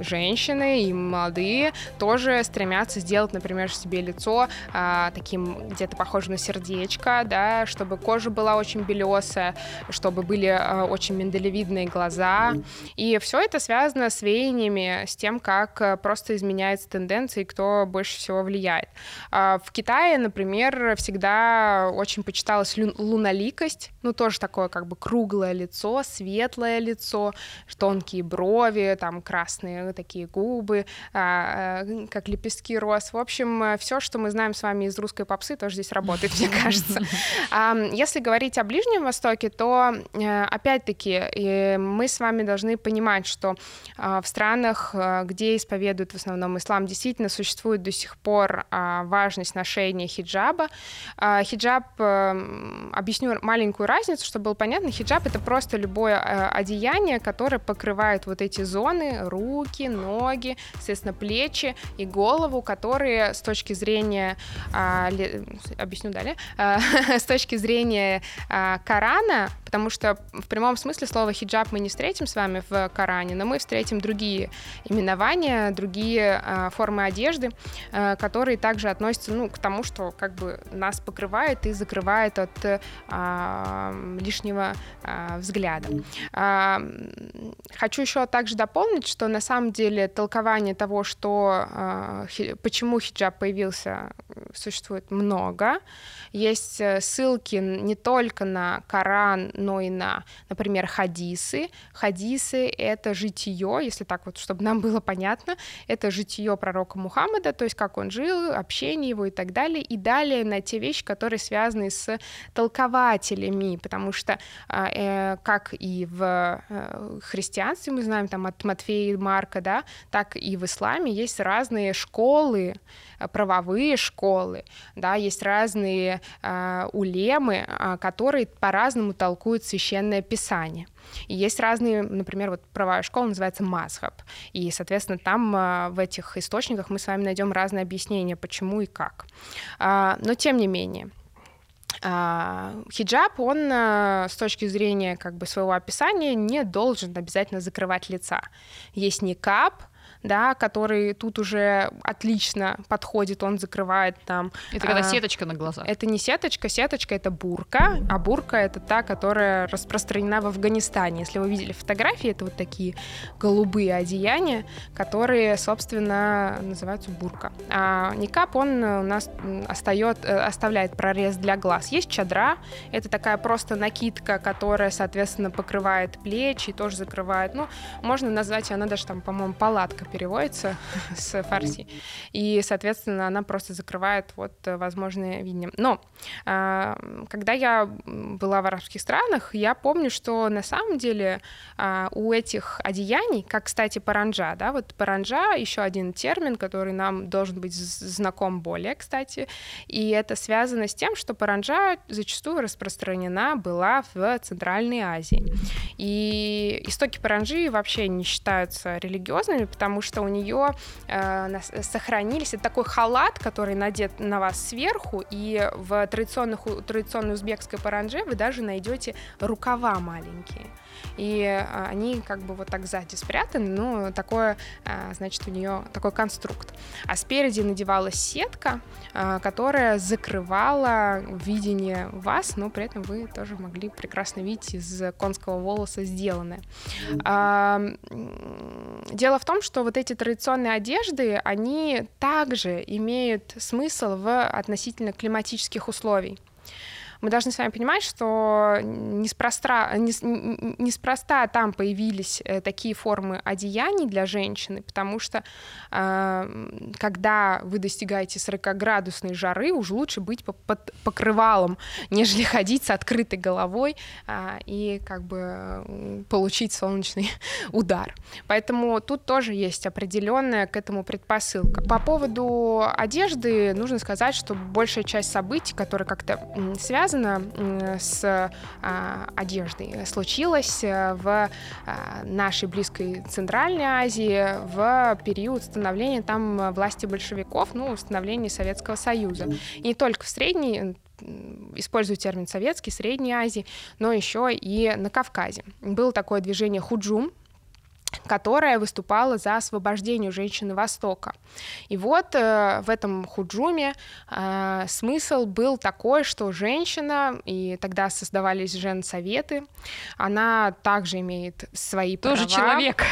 женщины 0.00 0.82
и 0.82 0.92
молодые, 0.92 1.72
тоже 2.00 2.42
стремятся 2.42 2.98
сделать, 2.98 3.32
например, 3.32 3.72
себе 3.72 4.00
лицо 4.00 4.48
а, 4.72 5.12
таким 5.14 5.68
где-то 5.68 5.96
похожим 5.96 6.32
на 6.32 6.38
сердечко, 6.38 7.22
да, 7.24 7.64
чтобы 7.66 7.96
кожа 7.96 8.30
была 8.30 8.56
очень 8.56 8.80
белесая, 8.80 9.54
чтобы 9.90 10.22
были 10.22 10.46
а, 10.46 10.84
очень 10.84 11.14
миндалевидные 11.14 11.86
глаза. 11.86 12.54
И 12.96 13.18
все 13.18 13.40
это 13.40 13.60
связано 13.60 14.10
с 14.10 14.20
веяниями, 14.32 15.04
с 15.06 15.16
тем, 15.16 15.40
как 15.40 15.80
э, 15.80 15.96
просто 15.96 16.34
изменяется 16.36 16.88
тенденция 16.88 17.42
и 17.42 17.44
кто 17.44 17.84
больше 17.86 18.16
всего 18.18 18.42
влияет. 18.42 18.88
А, 19.30 19.58
в 19.64 19.70
Китае, 19.72 20.18
например, 20.18 20.96
всегда 20.96 21.90
очень 21.92 22.22
почиталась 22.22 22.76
луналикость, 22.76 23.90
ну 24.02 24.12
тоже 24.12 24.40
такое 24.40 24.68
как 24.68 24.86
бы 24.86 24.96
круглое 24.96 25.52
лицо, 25.52 26.02
светлое 26.02 26.78
лицо, 26.78 27.32
тонкие 27.78 28.22
брови, 28.22 28.96
там 28.98 29.22
красные 29.22 29.92
такие 29.92 30.26
губы, 30.26 30.86
а, 31.12 31.82
э, 31.84 32.06
как 32.08 32.28
лепестки 32.28 32.78
роз. 32.78 33.12
В 33.12 33.18
общем, 33.18 33.62
э, 33.62 33.78
все, 33.78 34.00
что 34.00 34.18
мы 34.18 34.30
знаем 34.30 34.54
с 34.54 34.62
вами 34.62 34.86
из 34.86 34.98
русской 34.98 35.26
попсы, 35.26 35.56
тоже 35.56 35.74
здесь 35.74 35.92
работает, 35.92 36.32
мне 36.38 36.48
кажется. 36.48 37.00
Если 37.92 38.20
говорить 38.20 38.58
о 38.58 38.64
Ближнем 38.64 39.04
Востоке, 39.04 39.50
то 39.50 39.94
опять-таки 40.14 41.76
мы 41.78 42.08
с 42.08 42.20
вами 42.20 42.42
должны 42.42 42.76
понимать, 42.76 43.26
что 43.26 43.56
а, 43.96 44.21
в 44.22 44.26
странах, 44.26 44.90
э, 44.94 45.24
где 45.24 45.56
исповедуют 45.56 46.12
в 46.12 46.14
основном 46.14 46.56
ислам, 46.56 46.86
действительно 46.86 47.28
существует 47.28 47.82
до 47.82 47.92
сих 47.92 48.16
пор 48.16 48.66
а, 48.70 49.04
важность 49.04 49.54
ношения 49.54 50.06
хиджаба. 50.06 50.68
А, 51.16 51.42
хиджаб, 51.42 51.84
э, 51.98 52.90
объясню 52.92 53.38
маленькую 53.42 53.86
разницу, 53.86 54.24
чтобы 54.24 54.44
было 54.44 54.54
понятно, 54.54 54.90
хиджаб— 54.90 55.26
это 55.26 55.38
просто 55.38 55.76
любое 55.76 56.16
э, 56.16 56.48
одеяние, 56.48 57.20
которое 57.20 57.58
покрывает 57.58 58.26
вот 58.26 58.40
эти 58.40 58.62
зоны, 58.62 59.28
руки, 59.28 59.88
ноги, 59.88 60.56
соответственно, 60.74 61.14
плечи 61.14 61.74
и 61.98 62.06
голову, 62.06 62.62
которые 62.62 63.34
с 63.34 63.42
точки 63.42 63.72
зрения, 63.72 64.36
объясню 65.78 66.10
далее, 66.10 66.36
с 67.18 67.24
точки 67.24 67.56
зрения 67.56 68.22
Корана, 68.48 69.48
потому 69.64 69.90
что 69.90 70.16
в 70.32 70.46
прямом 70.48 70.76
смысле 70.76 71.06
слова 71.06 71.32
хиджаб 71.32 71.72
мы 71.72 71.80
не 71.80 71.88
встретим 71.88 72.26
с 72.26 72.36
вами 72.36 72.62
в 72.68 72.90
Коране, 72.90 73.34
но 73.34 73.44
мы 73.44 73.58
встретим 73.58 74.00
другие 74.00 74.11
именования, 74.84 75.70
другие 75.70 76.42
э, 76.44 76.70
формы 76.70 77.04
одежды, 77.04 77.50
э, 77.92 78.16
которые 78.16 78.56
также 78.56 78.88
относятся 78.88 79.32
ну, 79.32 79.48
к 79.48 79.58
тому, 79.58 79.82
что 79.82 80.10
как 80.12 80.34
бы 80.34 80.60
нас 80.72 81.00
покрывает 81.00 81.66
и 81.66 81.72
закрывает 81.72 82.38
от 82.38 82.64
э, 82.64 82.80
лишнего 84.20 84.74
э, 85.02 85.38
взгляда. 85.38 85.88
Э, 86.32 86.78
хочу 87.74 88.02
еще 88.02 88.26
также 88.26 88.56
дополнить, 88.56 89.06
что 89.06 89.28
на 89.28 89.40
самом 89.40 89.72
деле 89.72 90.08
толкование 90.08 90.74
того, 90.74 91.04
что 91.04 91.66
э, 91.70 92.56
почему 92.62 93.00
хиджаб 93.00 93.38
появился, 93.38 94.12
существует 94.54 95.10
много. 95.10 95.78
Есть 96.32 96.80
э, 96.80 97.00
ссылки 97.00 97.56
не 97.56 97.94
только 97.94 98.44
на 98.44 98.82
Коран, 98.86 99.50
но 99.54 99.80
и 99.80 99.90
на, 99.90 100.24
например, 100.48 100.86
хадисы. 100.86 101.68
Хадисы— 101.92 102.68
это 102.78 103.14
житие, 103.14 103.80
если 103.82 104.01
так 104.04 104.26
вот, 104.26 104.38
чтобы 104.38 104.64
нам 104.64 104.80
было 104.80 105.00
понятно, 105.00 105.56
это 105.86 106.10
житие 106.10 106.56
пророка 106.56 106.98
Мухаммада, 106.98 107.52
то 107.52 107.64
есть 107.64 107.74
как 107.74 107.98
он 107.98 108.10
жил, 108.10 108.52
общение 108.52 109.10
его 109.10 109.26
и 109.26 109.30
так 109.30 109.52
далее, 109.52 109.82
и 109.82 109.96
далее 109.96 110.44
на 110.44 110.60
те 110.60 110.78
вещи, 110.78 111.04
которые 111.04 111.38
связаны 111.38 111.90
с 111.90 112.18
толкователями, 112.54 113.76
потому 113.76 114.12
что 114.12 114.38
а, 114.68 114.88
э, 114.88 115.36
как 115.42 115.74
и 115.78 116.06
в 116.06 116.62
э, 116.68 117.18
христианстве, 117.22 117.92
мы 117.92 118.02
знаем 118.02 118.28
там 118.28 118.46
от 118.46 118.64
Матфея 118.64 119.14
и 119.14 119.16
Марка, 119.16 119.60
да, 119.60 119.84
так 120.10 120.36
и 120.36 120.56
в 120.56 120.64
исламе 120.64 121.12
есть 121.12 121.40
разные 121.40 121.92
школы, 121.92 122.74
правовые 123.28 123.96
школы, 123.96 124.64
да, 124.96 125.14
есть 125.14 125.42
разные 125.42 126.20
э, 126.42 126.88
улемы, 126.92 127.66
э, 127.66 127.96
которые 128.00 128.46
по-разному 128.46 129.12
толкуют 129.12 129.64
священное 129.64 130.22
писание. 130.22 130.86
И 131.28 131.34
есть 131.34 131.60
разные, 131.60 132.02
например, 132.02 132.50
вот 132.50 132.62
правая 132.72 133.02
школа 133.02 133.26
называется 133.26 133.62
Масхаб, 133.62 134.14
и, 134.52 134.70
соответственно, 134.70 135.18
там 135.18 135.54
э, 135.54 135.88
в 135.90 135.98
этих 135.98 136.36
источниках 136.36 136.90
мы 136.90 136.98
с 136.98 137.06
вами 137.06 137.24
найдем 137.24 137.52
разные 137.52 137.82
объяснения, 137.82 138.36
почему 138.36 138.80
и 138.80 138.86
как. 138.86 139.26
Э, 139.78 140.16
но 140.20 140.34
тем 140.34 140.56
не 140.56 140.66
менее, 140.66 141.10
хиджаб, 142.00 143.38
он 143.38 143.70
с 143.70 144.36
точки 144.36 144.66
зрения 144.66 145.16
как 145.16 145.34
бы 145.34 145.46
своего 145.46 145.72
описания 145.72 146.34
не 146.34 146.64
должен 146.64 147.16
обязательно 147.16 147.60
закрывать 147.60 148.08
лица. 148.08 148.40
Есть 148.94 149.22
никап, 149.22 149.84
да, 150.22 150.54
который 150.54 151.14
тут 151.14 151.38
уже 151.38 151.90
отлично 152.02 152.78
подходит, 152.88 153.42
он 153.42 153.58
закрывает 153.58 154.16
там... 154.24 154.52
Это 154.72 154.86
когда 154.86 155.00
а, 155.00 155.02
сеточка 155.02 155.46
на 155.46 155.54
глазах. 155.54 155.84
Это 155.88 156.06
не 156.06 156.18
сеточка, 156.18 156.68
сеточка— 156.68 157.14
это 157.16 157.30
бурка, 157.30 157.98
а 158.08 158.18
бурка— 158.18 158.56
это 158.58 158.80
та, 158.80 159.02
которая 159.02 159.66
распространена 159.68 160.40
в 160.40 160.46
Афганистане. 160.46 161.20
Если 161.20 161.38
вы 161.38 161.50
видели 161.50 161.72
фотографии, 161.72 162.30
это 162.30 162.44
вот 162.44 162.56
такие 162.56 162.94
голубые 163.38 163.94
одеяния, 163.94 164.64
которые, 164.94 165.56
собственно, 165.56 166.58
называются 166.62 167.10
бурка. 167.10 167.52
А 167.68 168.14
никап, 168.14 168.56
он 168.56 168.82
у 168.82 169.02
нас 169.02 169.30
остает, 169.68 170.24
э, 170.24 170.38
оставляет 170.38 170.96
прорез 170.96 171.36
для 171.36 171.56
глаз. 171.56 171.88
Есть 171.88 172.10
чадра, 172.10 172.58
это 172.92 173.08
такая 173.08 173.36
просто 173.36 173.76
накидка, 173.76 174.38
которая, 174.38 174.90
соответственно, 174.90 175.50
покрывает 175.50 176.18
плечи 176.22 176.70
и 176.70 176.72
тоже 176.72 176.96
закрывает, 176.96 177.54
ну, 177.54 177.66
можно 178.02 178.30
назвать, 178.30 178.70
она 178.70 178.86
даже 178.86 179.06
там, 179.06 179.20
по-моему, 179.20 179.54
палатка 179.54 180.04
переводится 180.12 180.76
с 181.16 181.42
фарси. 181.42 181.86
И, 182.32 182.60
соответственно, 182.62 183.26
она 183.26 183.42
просто 183.42 183.74
закрывает 183.74 184.32
вот 184.36 184.52
возможные 184.64 185.42
видения. 185.42 185.70
Но 185.76 186.00
а, 186.44 186.98
когда 187.28 187.52
я 187.52 187.86
была 188.06 188.62
в 188.62 188.66
арабских 188.66 189.00
странах, 189.00 189.54
я 189.54 189.74
помню, 189.74 190.10
что 190.10 190.48
на 190.48 190.62
самом 190.62 190.98
деле 190.98 191.40
а, 191.76 192.08
у 192.12 192.32
этих 192.32 192.80
одеяний, 192.84 193.42
как, 193.42 193.64
кстати, 193.64 193.98
паранджа, 193.98 194.54
да, 194.56 194.72
вот 194.72 194.94
паранджа 194.94 195.54
еще 195.54 195.80
один 195.82 196.12
термин, 196.12 196.56
который 196.56 196.92
нам 196.92 197.28
должен 197.28 197.60
быть 197.60 197.74
знаком 197.74 198.60
более, 198.60 198.94
кстати, 198.94 199.48
и 199.86 200.10
это 200.10 200.36
связано 200.36 200.86
с 200.88 200.94
тем, 200.94 201.16
что 201.16 201.34
паранджа 201.34 201.96
зачастую 202.08 202.60
распространена 202.60 203.56
была 203.56 204.04
в 204.14 204.38
Центральной 204.40 205.00
Азии. 205.00 205.52
И 205.96 206.82
истоки 206.86 207.18
паранджи 207.18 207.70
вообще 207.70 208.08
не 208.08 208.24
считаются 208.24 208.98
религиозными, 208.98 209.64
потому 209.64 210.01
что 210.02 210.22
у 210.22 210.28
нее 210.28 210.74
э, 211.08 211.60
сохранились. 211.82 212.54
Это 212.54 212.62
такой 212.64 212.84
халат, 212.84 213.38
который 213.38 213.74
надет 213.74 214.20
на 214.20 214.40
вас 214.40 214.60
сверху, 214.68 215.24
и 215.30 215.70
в 215.74 216.06
традиционных, 216.06 216.60
традиционной 216.86 217.34
узбекской 217.34 217.78
паранже 217.78 218.24
вы 218.24 218.34
даже 218.34 218.62
найдете 218.62 219.14
рукава 219.40 219.98
маленькие 220.00 220.66
и 221.16 221.44
а, 221.44 221.86
они 221.90 222.20
как 222.20 222.40
бы 222.42 222.54
вот 222.54 222.68
так 222.68 222.86
сзади 222.86 223.14
спрятаны, 223.14 223.70
ну, 223.70 224.12
такое, 224.12 224.56
а, 224.84 225.12
значит, 225.14 225.46
у 225.46 225.50
нее 225.50 225.84
такой 225.92 226.12
конструкт. 226.12 226.72
А 227.06 227.16
спереди 227.16 227.60
надевалась 227.60 228.14
сетка, 228.14 228.80
а, 229.14 229.38
которая 229.40 229.98
закрывала 229.98 231.20
видение 231.20 232.08
вас, 232.12 232.56
но 232.56 232.70
при 232.70 232.84
этом 232.84 233.02
вы 233.02 233.26
тоже 233.26 233.56
могли 233.56 233.88
прекрасно 233.88 234.40
видеть 234.40 234.74
из 234.74 235.02
конского 235.18 235.58
волоса 235.58 236.04
сделанное. 236.04 236.60
Дело 239.12 239.38
в 239.38 239.44
том, 239.44 239.62
что 239.62 239.82
вот 239.82 239.96
эти 239.96 240.14
традиционные 240.14 240.72
одежды, 240.72 241.36
они 241.36 242.08
также 242.18 242.82
имеют 242.86 243.54
смысл 243.58 244.16
в 244.16 244.42
относительно 244.46 245.12
климатических 245.12 245.88
условий 245.88 246.38
мы 247.22 247.30
должны 247.30 247.52
с 247.52 247.58
вами 247.58 247.70
понимать, 247.70 248.02
что 248.02 248.78
неспроста, 248.82 249.96
неспроста 249.96 251.46
там 251.46 251.72
появились 251.72 252.42
э, 252.44 252.60
такие 252.60 252.94
формы 252.94 253.40
одеяний 253.44 254.06
для 254.06 254.26
женщины, 254.26 254.82
потому 254.82 255.20
что 255.20 255.44
э, 255.92 256.90
когда 256.98 257.60
вы 257.62 257.78
достигаете 257.78 258.40
40-градусной 258.40 259.34
жары, 259.34 259.72
уж 259.72 259.90
лучше 259.90 260.20
быть 260.20 260.44
под 260.44 260.92
покрывалом, 261.04 261.78
нежели 262.10 262.42
ходить 262.42 262.82
с 262.84 262.90
открытой 262.90 263.38
головой 263.38 263.96
а, 264.26 264.58
и 264.66 265.00
как 265.06 265.22
бы 265.22 266.24
получить 266.28 266.72
солнечный 266.72 267.30
удар. 267.72 268.14
Поэтому 268.48 269.00
тут 269.00 269.24
тоже 269.24 269.54
есть 269.54 269.86
определенная 269.86 270.66
к 270.66 270.76
этому 270.76 271.04
предпосылка. 271.04 271.82
По 271.82 272.00
поводу 272.00 272.82
одежды 272.96 273.74
нужно 273.74 274.00
сказать, 274.00 274.34
что 274.34 274.54
большая 274.54 275.04
часть 275.04 275.30
событий, 275.30 275.74
которые 275.74 276.06
как-то 276.06 276.40
связаны 276.80 277.11
связано 277.12 277.98
с 277.98 278.50
а, 278.82 279.28
одеждой. 279.36 280.06
Случилось 280.06 280.82
э, 280.82 281.14
в 281.14 281.50
а, 281.86 282.22
нашей 282.24 282.68
близкой 282.68 283.22
Центральной 283.28 283.84
Азии 283.84 284.56
в 284.74 285.18
период 285.24 285.62
становления 285.62 286.22
там 286.22 286.72
власти 286.72 287.06
большевиков, 287.06 287.74
ну, 287.74 287.96
становления 287.96 288.50
Советского 288.50 288.96
Союза. 288.96 289.48
И 289.76 289.88
не 289.88 289.94
только 289.94 290.24
в 290.24 290.28
Средней 290.28 290.96
использую 291.76 292.16
термин 292.16 292.48
советский, 292.48 292.90
Средней 292.90 293.32
Азии, 293.32 293.64
но 294.00 294.12
еще 294.12 294.48
и 294.52 294.92
на 294.96 295.08
Кавказе. 295.08 295.64
Было 295.80 296.12
такое 296.12 296.40
движение 296.40 296.80
худжум, 296.80 297.30
которая 298.26 298.78
выступала 298.78 299.38
за 299.38 299.56
освобождение 299.56 300.30
женщины 300.30 300.74
Востока. 300.74 301.34
И 301.88 301.96
вот 301.96 302.34
э, 302.34 302.82
в 302.82 302.90
этом 302.90 303.24
худжуме 303.24 303.94
э, 304.30 304.84
смысл 304.88 305.46
был 305.46 305.78
такой, 305.78 306.24
что 306.24 306.52
женщина, 306.52 307.40
и 307.44 307.76
тогда 307.80 308.10
создавались 308.10 308.72
женсоветы, 308.74 309.64
она 310.16 310.74
также 310.82 311.20
имеет 311.20 311.64
свои 311.72 312.16
тоже 312.16 312.46
права. 312.46 312.48
Тоже 312.48 312.56
человек. 312.56 313.04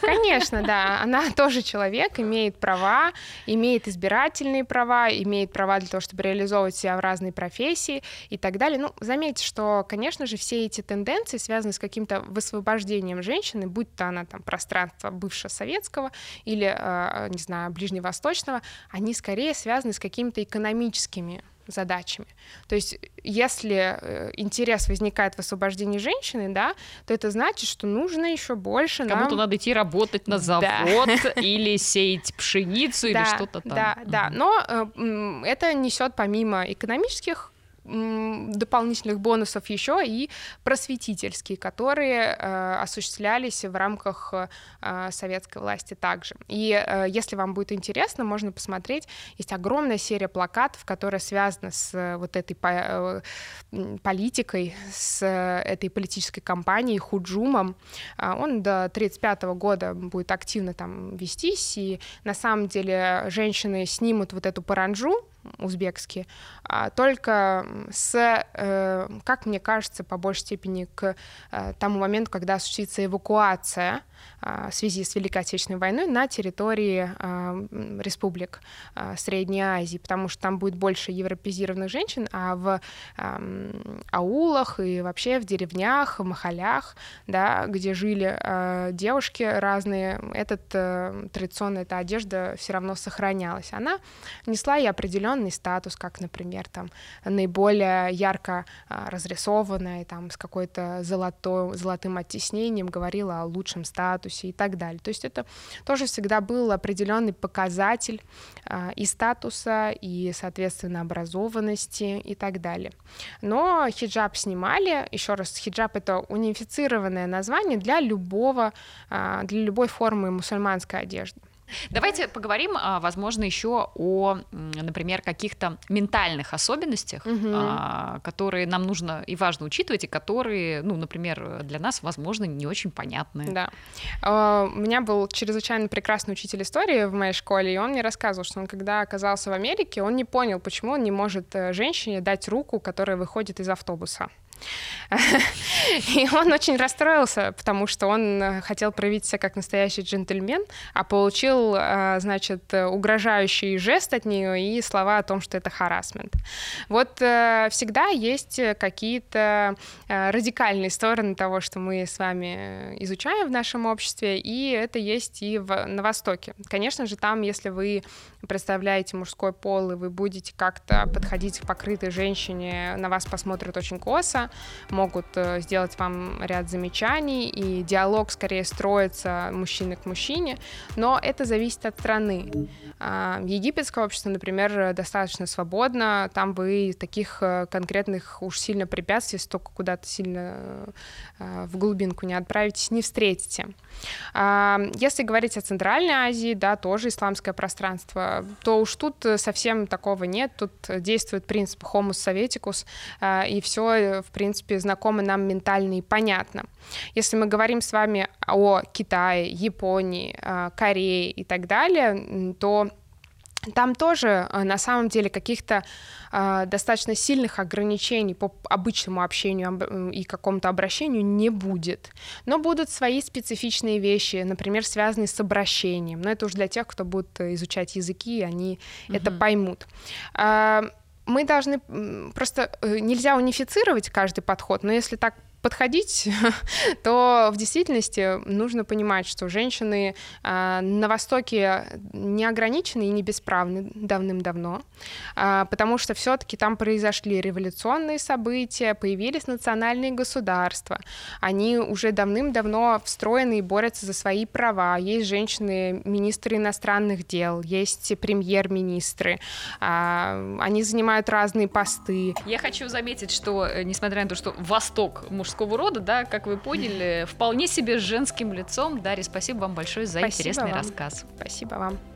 Конечно, 0.00 0.62
да, 0.62 1.00
она 1.02 1.30
тоже 1.30 1.62
человек, 1.62 2.18
имеет 2.20 2.58
права, 2.58 3.12
имеет 3.46 3.88
избирательные 3.88 4.64
права, 4.64 5.08
имеет 5.10 5.52
права 5.52 5.78
для 5.78 5.88
того, 5.88 6.00
чтобы 6.00 6.22
реализовывать 6.22 6.76
себя 6.76 6.96
в 6.96 7.00
разные 7.00 7.32
профессии 7.32 8.02
и 8.30 8.38
так 8.38 8.58
далее. 8.58 8.78
Ну, 8.78 8.92
заметьте, 9.00 9.44
что, 9.44 9.84
конечно 9.88 10.26
же, 10.26 10.36
все 10.36 10.66
эти 10.66 10.80
тенденции 10.80 11.38
связаны 11.38 11.72
с 11.72 11.78
каким-то 11.78 12.20
высвобождением 12.20 13.22
женщины, 13.22 13.66
будь 13.66 13.94
то 13.94 14.08
она 14.08 14.24
там 14.24 14.42
пространства 14.46 15.10
бывшего 15.10 15.50
советского 15.50 16.10
или, 16.46 16.74
э, 16.74 17.28
не 17.28 17.38
знаю, 17.38 17.70
ближневосточного, 17.72 18.62
они 18.90 19.12
скорее 19.12 19.52
связаны 19.52 19.92
с 19.92 19.98
какими-то 19.98 20.42
экономическими 20.42 21.42
задачами. 21.66 22.28
То 22.68 22.74
есть, 22.74 22.98
если 23.22 23.98
э, 24.00 24.30
интерес 24.36 24.88
возникает 24.88 25.34
в 25.34 25.40
освобождении 25.40 25.98
женщины, 25.98 26.48
да, 26.48 26.74
то 27.06 27.14
это 27.14 27.30
значит, 27.30 27.68
что 27.68 27.86
нужно 27.86 28.26
еще 28.26 28.54
больше. 28.54 29.06
Как 29.06 29.28
нам... 29.28 29.36
надо 29.36 29.56
идти 29.56 29.72
работать 29.72 30.28
на 30.28 30.38
завод 30.38 31.08
да. 31.22 31.30
или 31.36 31.76
сеять 31.76 32.34
пшеницу 32.36 33.08
или 33.08 33.24
что-то 33.24 33.60
там. 33.60 33.74
Да, 33.74 33.98
да. 34.06 34.30
Но 34.30 34.52
э, 34.68 35.42
это 35.44 35.74
несет 35.74 36.14
помимо 36.14 36.64
экономических 36.70 37.52
дополнительных 37.86 39.20
бонусов 39.20 39.68
еще 39.70 40.02
и 40.04 40.28
просветительские, 40.64 41.56
которые 41.56 42.36
э, 42.38 42.74
осуществлялись 42.82 43.64
в 43.64 43.74
рамках 43.74 44.34
э, 44.80 45.10
советской 45.10 45.58
власти 45.58 45.94
также. 45.94 46.34
И 46.48 46.72
э, 46.72 47.06
если 47.08 47.36
вам 47.36 47.54
будет 47.54 47.72
интересно, 47.72 48.24
можно 48.24 48.52
посмотреть, 48.52 49.08
есть 49.38 49.52
огромная 49.52 49.98
серия 49.98 50.28
плакатов, 50.28 50.84
которая 50.84 51.20
связана 51.20 51.70
с 51.70 52.16
вот 52.18 52.36
этой 52.36 52.54
по 52.54 53.22
политикой, 54.02 54.74
с 54.92 55.24
этой 55.24 55.90
политической 55.90 56.40
кампанией 56.40 56.98
Худжумом. 56.98 57.76
Э, 58.18 58.32
он 58.32 58.62
до 58.62 58.84
1935 58.84 59.42
года 59.54 59.94
будет 59.94 60.30
активно 60.30 60.74
там 60.74 61.16
вестись, 61.16 61.78
и 61.78 62.00
на 62.24 62.34
самом 62.34 62.68
деле 62.68 63.26
женщины 63.28 63.86
снимут 63.86 64.32
вот 64.32 64.46
эту 64.46 64.62
паранджу, 64.62 65.14
узбекские, 65.58 66.26
а 66.64 66.90
только 66.90 67.66
с, 67.90 68.14
э, 68.14 69.08
как 69.24 69.46
мне 69.46 69.60
кажется, 69.60 70.04
по 70.04 70.16
большей 70.16 70.40
степени 70.40 70.88
к 70.94 71.16
э, 71.50 71.72
тому 71.78 71.98
моменту, 71.98 72.30
когда 72.30 72.54
осуществится 72.54 73.04
эвакуация 73.04 74.02
а, 74.40 74.70
в 74.70 74.74
связи 74.74 75.04
с 75.04 75.14
Великой 75.14 75.42
Отечественной 75.42 75.78
войной 75.78 76.06
на 76.06 76.26
территории 76.26 77.10
а, 77.18 77.56
республик 78.00 78.60
а, 78.94 79.16
Средней 79.16 79.62
Азии, 79.62 79.98
потому 79.98 80.28
что 80.28 80.42
там 80.42 80.58
будет 80.58 80.74
больше 80.76 81.12
европезированных 81.12 81.90
женщин, 81.90 82.28
а 82.32 82.56
в 82.56 82.80
аулах 84.10 84.80
и 84.80 85.00
вообще 85.00 85.38
в 85.38 85.44
деревнях, 85.44 86.18
в 86.18 86.24
махалях, 86.24 86.96
да, 87.26 87.66
где 87.66 87.94
жили 87.94 88.38
девушки 88.92 89.42
разные, 89.42 90.20
этот 90.34 90.62
э, 90.72 91.28
традиционная 91.32 91.82
эта 91.82 91.98
одежда 91.98 92.54
все 92.58 92.72
равно 92.72 92.94
сохранялась. 92.94 93.72
Она 93.72 93.98
несла 94.46 94.78
и 94.78 94.86
определенный 95.36 95.50
статус, 95.50 95.96
как, 95.96 96.20
например, 96.20 96.68
там 96.68 96.90
наиболее 97.24 98.10
ярко 98.12 98.64
разрисованная, 98.88 100.04
там 100.04 100.30
с 100.30 100.36
какой-то 100.36 101.02
золотой, 101.02 101.76
золотым 101.76 102.16
оттеснением 102.16 102.86
говорила 102.86 103.40
о 103.40 103.44
лучшем 103.44 103.84
статусе 103.84 104.16
статусе 104.26 104.48
и 104.48 104.52
так 104.52 104.76
далее. 104.76 105.00
То 105.02 105.10
есть 105.10 105.24
это 105.24 105.44
тоже 105.84 106.06
всегда 106.06 106.40
был 106.40 106.72
определенный 106.72 107.32
показатель 107.32 108.20
а, 108.64 108.90
и 108.96 109.06
статуса, 109.06 109.90
и, 109.90 110.32
соответственно, 110.32 111.00
образованности 111.00 112.18
и 112.18 112.34
так 112.34 112.60
далее. 112.60 112.92
Но 113.42 113.88
хиджаб 113.90 114.36
снимали, 114.36 115.06
еще 115.12 115.34
раз, 115.34 115.56
хиджаб 115.56 115.96
это 115.96 116.18
унифицированное 116.28 117.26
название 117.26 117.78
для 117.78 118.00
любого, 118.00 118.72
а, 119.10 119.42
для 119.44 119.62
любой 119.62 119.88
формы 119.88 120.30
мусульманской 120.30 121.00
одежды. 121.00 121.40
Давайте 121.90 122.28
поговорим, 122.28 122.72
а, 122.76 123.00
возможно, 123.00 123.44
еще 123.44 123.90
о, 123.94 124.38
например, 124.52 125.22
каких-то 125.22 125.78
ментальных 125.88 126.54
особенностях, 126.54 127.26
угу. 127.26 128.20
которые 128.22 128.66
нам 128.66 128.84
нужно 128.84 129.22
и 129.26 129.36
важно 129.36 129.66
учитывать, 129.66 130.04
и 130.04 130.06
которые, 130.06 130.82
ну, 130.82 130.96
например, 130.96 131.62
для 131.62 131.78
нас, 131.78 132.02
возможно, 132.02 132.44
не 132.44 132.66
очень 132.66 132.90
понятны. 132.90 133.52
Да. 133.52 133.70
А, 134.22 134.64
у 134.64 134.78
меня 134.78 135.00
был 135.00 135.28
чрезвычайно 135.28 135.88
прекрасный 135.88 136.32
учитель 136.32 136.62
истории 136.62 137.04
в 137.04 137.12
моей 137.12 137.32
школе, 137.32 137.74
и 137.74 137.78
он 137.78 137.90
мне 137.90 138.02
рассказывал, 138.02 138.44
что 138.44 138.60
он, 138.60 138.66
когда 138.66 139.00
оказался 139.00 139.50
в 139.50 139.52
Америке, 139.52 140.02
он 140.02 140.16
не 140.16 140.24
понял, 140.24 140.60
почему 140.60 140.92
он 140.92 141.02
не 141.02 141.10
может 141.10 141.54
э, 141.54 141.72
женщине 141.72 142.20
дать 142.20 142.48
руку, 142.48 142.80
которая 142.80 143.16
выходит 143.16 143.60
из 143.60 143.68
автобуса. 143.68 144.28
И 146.16 146.28
он 146.32 146.52
очень 146.52 146.76
расстроился, 146.76 147.52
потому 147.52 147.86
что 147.86 148.06
он 148.08 148.42
э, 148.42 148.60
хотел 148.62 148.92
проявить 148.92 149.24
себя 149.24 149.38
как 149.38 149.56
настоящий 149.56 150.02
джентльмен, 150.02 150.64
а 150.94 151.04
получил, 151.04 151.74
э, 151.76 152.16
значит, 152.20 152.72
угрожающий 152.74 153.78
жест 153.78 154.14
от 154.14 154.24
нее 154.24 154.60
и 154.60 154.82
слова 154.82 155.18
о 155.18 155.22
том, 155.22 155.40
что 155.40 155.56
это 155.56 155.70
харасмент. 155.70 156.34
Вот 156.88 157.22
э, 157.22 157.68
всегда 157.70 158.06
есть 158.08 158.60
какие-то 158.78 159.76
радикальные 160.08 160.90
стороны 160.90 161.34
того, 161.34 161.60
что 161.60 161.78
мы 161.78 162.06
с 162.06 162.18
вами 162.18 162.96
изучаем 163.02 163.48
в 163.48 163.50
нашем 163.50 163.86
обществе, 163.86 164.38
и 164.38 164.70
это 164.70 164.98
есть 164.98 165.42
и 165.42 165.58
в, 165.58 165.86
на 165.86 166.02
Востоке. 166.02 166.54
Конечно 166.68 167.06
же, 167.06 167.16
там, 167.16 167.42
если 167.42 167.68
вы 167.68 168.02
представляете 168.46 169.16
мужской 169.16 169.52
пол, 169.52 169.92
и 169.92 169.94
вы 169.94 170.10
будете 170.10 170.52
как-то 170.56 171.06
подходить 171.12 171.60
к 171.60 171.66
покрытой 171.66 172.10
женщине, 172.10 172.96
на 172.96 173.08
вас 173.08 173.26
посмотрят 173.26 173.76
очень 173.76 173.98
косо, 173.98 174.50
могут 174.90 175.26
э, 175.34 175.60
сделать 175.60 175.98
вам 175.98 176.42
ряд 176.42 176.70
замечаний, 176.70 177.48
и 177.48 177.82
диалог 177.82 178.30
скорее 178.30 178.64
строится 178.64 179.50
мужчины 179.52 179.96
к 179.96 180.06
мужчине, 180.06 180.58
но 180.96 181.18
это 181.22 181.44
зависит 181.44 181.84
от 181.86 181.98
страны. 182.06 182.68
А, 182.98 183.40
египетское 183.44 184.04
общество, 184.04 184.30
например, 184.30 184.94
достаточно 184.94 185.46
свободно, 185.46 186.30
там 186.32 186.52
вы 186.52 186.94
таких 186.98 187.38
э, 187.40 187.66
конкретных 187.70 188.42
уж 188.42 188.58
сильно 188.60 188.86
препятствий, 188.86 189.38
столько 189.38 189.72
куда-то 189.72 190.06
сильно 190.06 190.86
э, 191.38 191.66
в 191.66 191.76
глубинку 191.76 192.26
не 192.26 192.34
отправитесь, 192.34 192.90
не 192.90 193.02
встретите. 193.02 193.68
А, 194.34 194.80
если 194.94 195.22
говорить 195.22 195.56
о 195.56 195.60
Центральной 195.60 196.14
Азии, 196.14 196.54
да, 196.54 196.76
тоже 196.76 197.08
исламское 197.08 197.52
пространство, 197.54 198.35
то 198.62 198.80
уж 198.80 198.96
тут 198.96 199.24
совсем 199.36 199.86
такого 199.86 200.24
нет, 200.24 200.52
тут 200.58 200.72
действует 201.00 201.46
принцип 201.46 201.82
homus 201.84 202.14
советикус, 202.14 202.86
и 203.22 203.60
все, 203.62 204.22
в 204.22 204.30
принципе, 204.32 204.78
знакомо 204.78 205.22
нам 205.22 205.42
ментально 205.42 205.98
и 205.98 206.02
понятно. 206.02 206.64
Если 207.14 207.36
мы 207.36 207.46
говорим 207.46 207.80
с 207.80 207.92
вами 207.92 208.28
о 208.46 208.82
Китае, 208.92 209.50
Японии, 209.50 210.36
а, 210.42 210.70
Корее 210.70 211.30
и 211.30 211.44
так 211.44 211.66
далее, 211.66 212.54
то 212.54 212.90
там 213.74 213.94
тоже 213.94 214.46
а, 214.50 214.64
на 214.64 214.78
самом 214.78 215.08
деле 215.08 215.30
каких-то 215.30 215.84
э, 216.32 216.64
достаточно 216.66 217.14
сильных 217.14 217.58
ограничений 217.58 218.34
по 218.34 218.54
обычному 218.64 219.22
общению 219.22 220.10
и 220.10 220.24
какому-то 220.24 220.68
обращению 220.68 221.24
не 221.24 221.50
будет. 221.50 222.10
Но 222.46 222.58
будут 222.58 222.90
свои 222.90 223.20
специфичные 223.20 223.98
вещи, 223.98 224.42
например, 224.44 224.84
связанные 224.84 225.28
с 225.28 225.40
обращением. 225.40 226.20
Но 226.20 226.30
это 226.30 226.46
уже 226.46 226.54
для 226.54 226.68
тех, 226.68 226.86
кто 226.86 227.04
будет 227.04 227.40
изучать 227.40 227.96
языки, 227.96 228.42
они 228.42 228.78
угу. 229.08 229.16
это 229.16 229.30
поймут. 229.30 229.86
Э, 230.34 230.82
мы 231.26 231.44
должны 231.44 231.80
просто 232.34 232.70
э, 232.80 232.98
нельзя 233.00 233.36
унифицировать 233.36 234.10
каждый 234.10 234.42
подход, 234.42 234.84
но 234.84 234.92
если 234.92 235.16
так 235.16 235.34
подходить, 235.66 236.28
то 237.02 237.50
в 237.52 237.56
действительности 237.56 238.38
нужно 238.46 238.84
понимать, 238.84 239.26
что 239.26 239.48
женщины 239.48 240.14
э, 240.44 240.80
на 240.80 241.08
Востоке 241.08 241.86
не 242.12 242.44
ограничены 242.44 243.08
и 243.08 243.10
не 243.10 243.22
бесправны 243.22 243.90
давным-давно, 243.96 244.82
э, 245.34 245.66
потому 245.68 245.98
что 245.98 246.14
все-таки 246.14 246.56
там 246.56 246.76
произошли 246.76 247.40
революционные 247.40 248.20
события, 248.20 248.94
появились 248.94 249.48
национальные 249.48 250.12
государства, 250.12 251.00
они 251.40 251.78
уже 251.78 252.12
давным-давно 252.12 253.02
встроены 253.04 253.58
и 253.58 253.60
борются 253.60 254.06
за 254.06 254.12
свои 254.12 254.46
права. 254.46 254.98
Есть 254.98 255.26
женщины-министры 255.26 256.58
иностранных 256.58 257.26
дел, 257.26 257.60
есть 257.62 258.16
премьер-министры, 258.20 259.40
э, 259.80 260.58
они 260.60 260.84
занимают 260.84 261.28
разные 261.28 261.66
посты. 261.66 262.36
Я 262.46 262.58
хочу 262.58 262.88
заметить, 262.88 263.32
что, 263.32 263.66
э, 263.66 263.82
несмотря 263.82 264.22
на 264.22 264.28
то, 264.28 264.36
что 264.36 264.54
Восток 264.58 265.28
мужской 265.28 265.55
мужского 265.56 265.78
рода, 265.78 266.00
да, 266.00 266.24
как 266.24 266.46
вы 266.46 266.56
поняли, 266.56 267.26
вполне 267.28 267.66
себе 267.66 267.98
женским 267.98 268.52
лицом. 268.52 269.00
Дарья, 269.00 269.22
спасибо 269.22 269.60
вам 269.60 269.74
большое 269.74 270.06
за 270.06 270.18
спасибо 270.18 270.40
интересный 270.40 270.72
вам. 270.72 270.74
рассказ. 270.74 271.24
Спасибо 271.36 271.74
вам. 271.74 271.98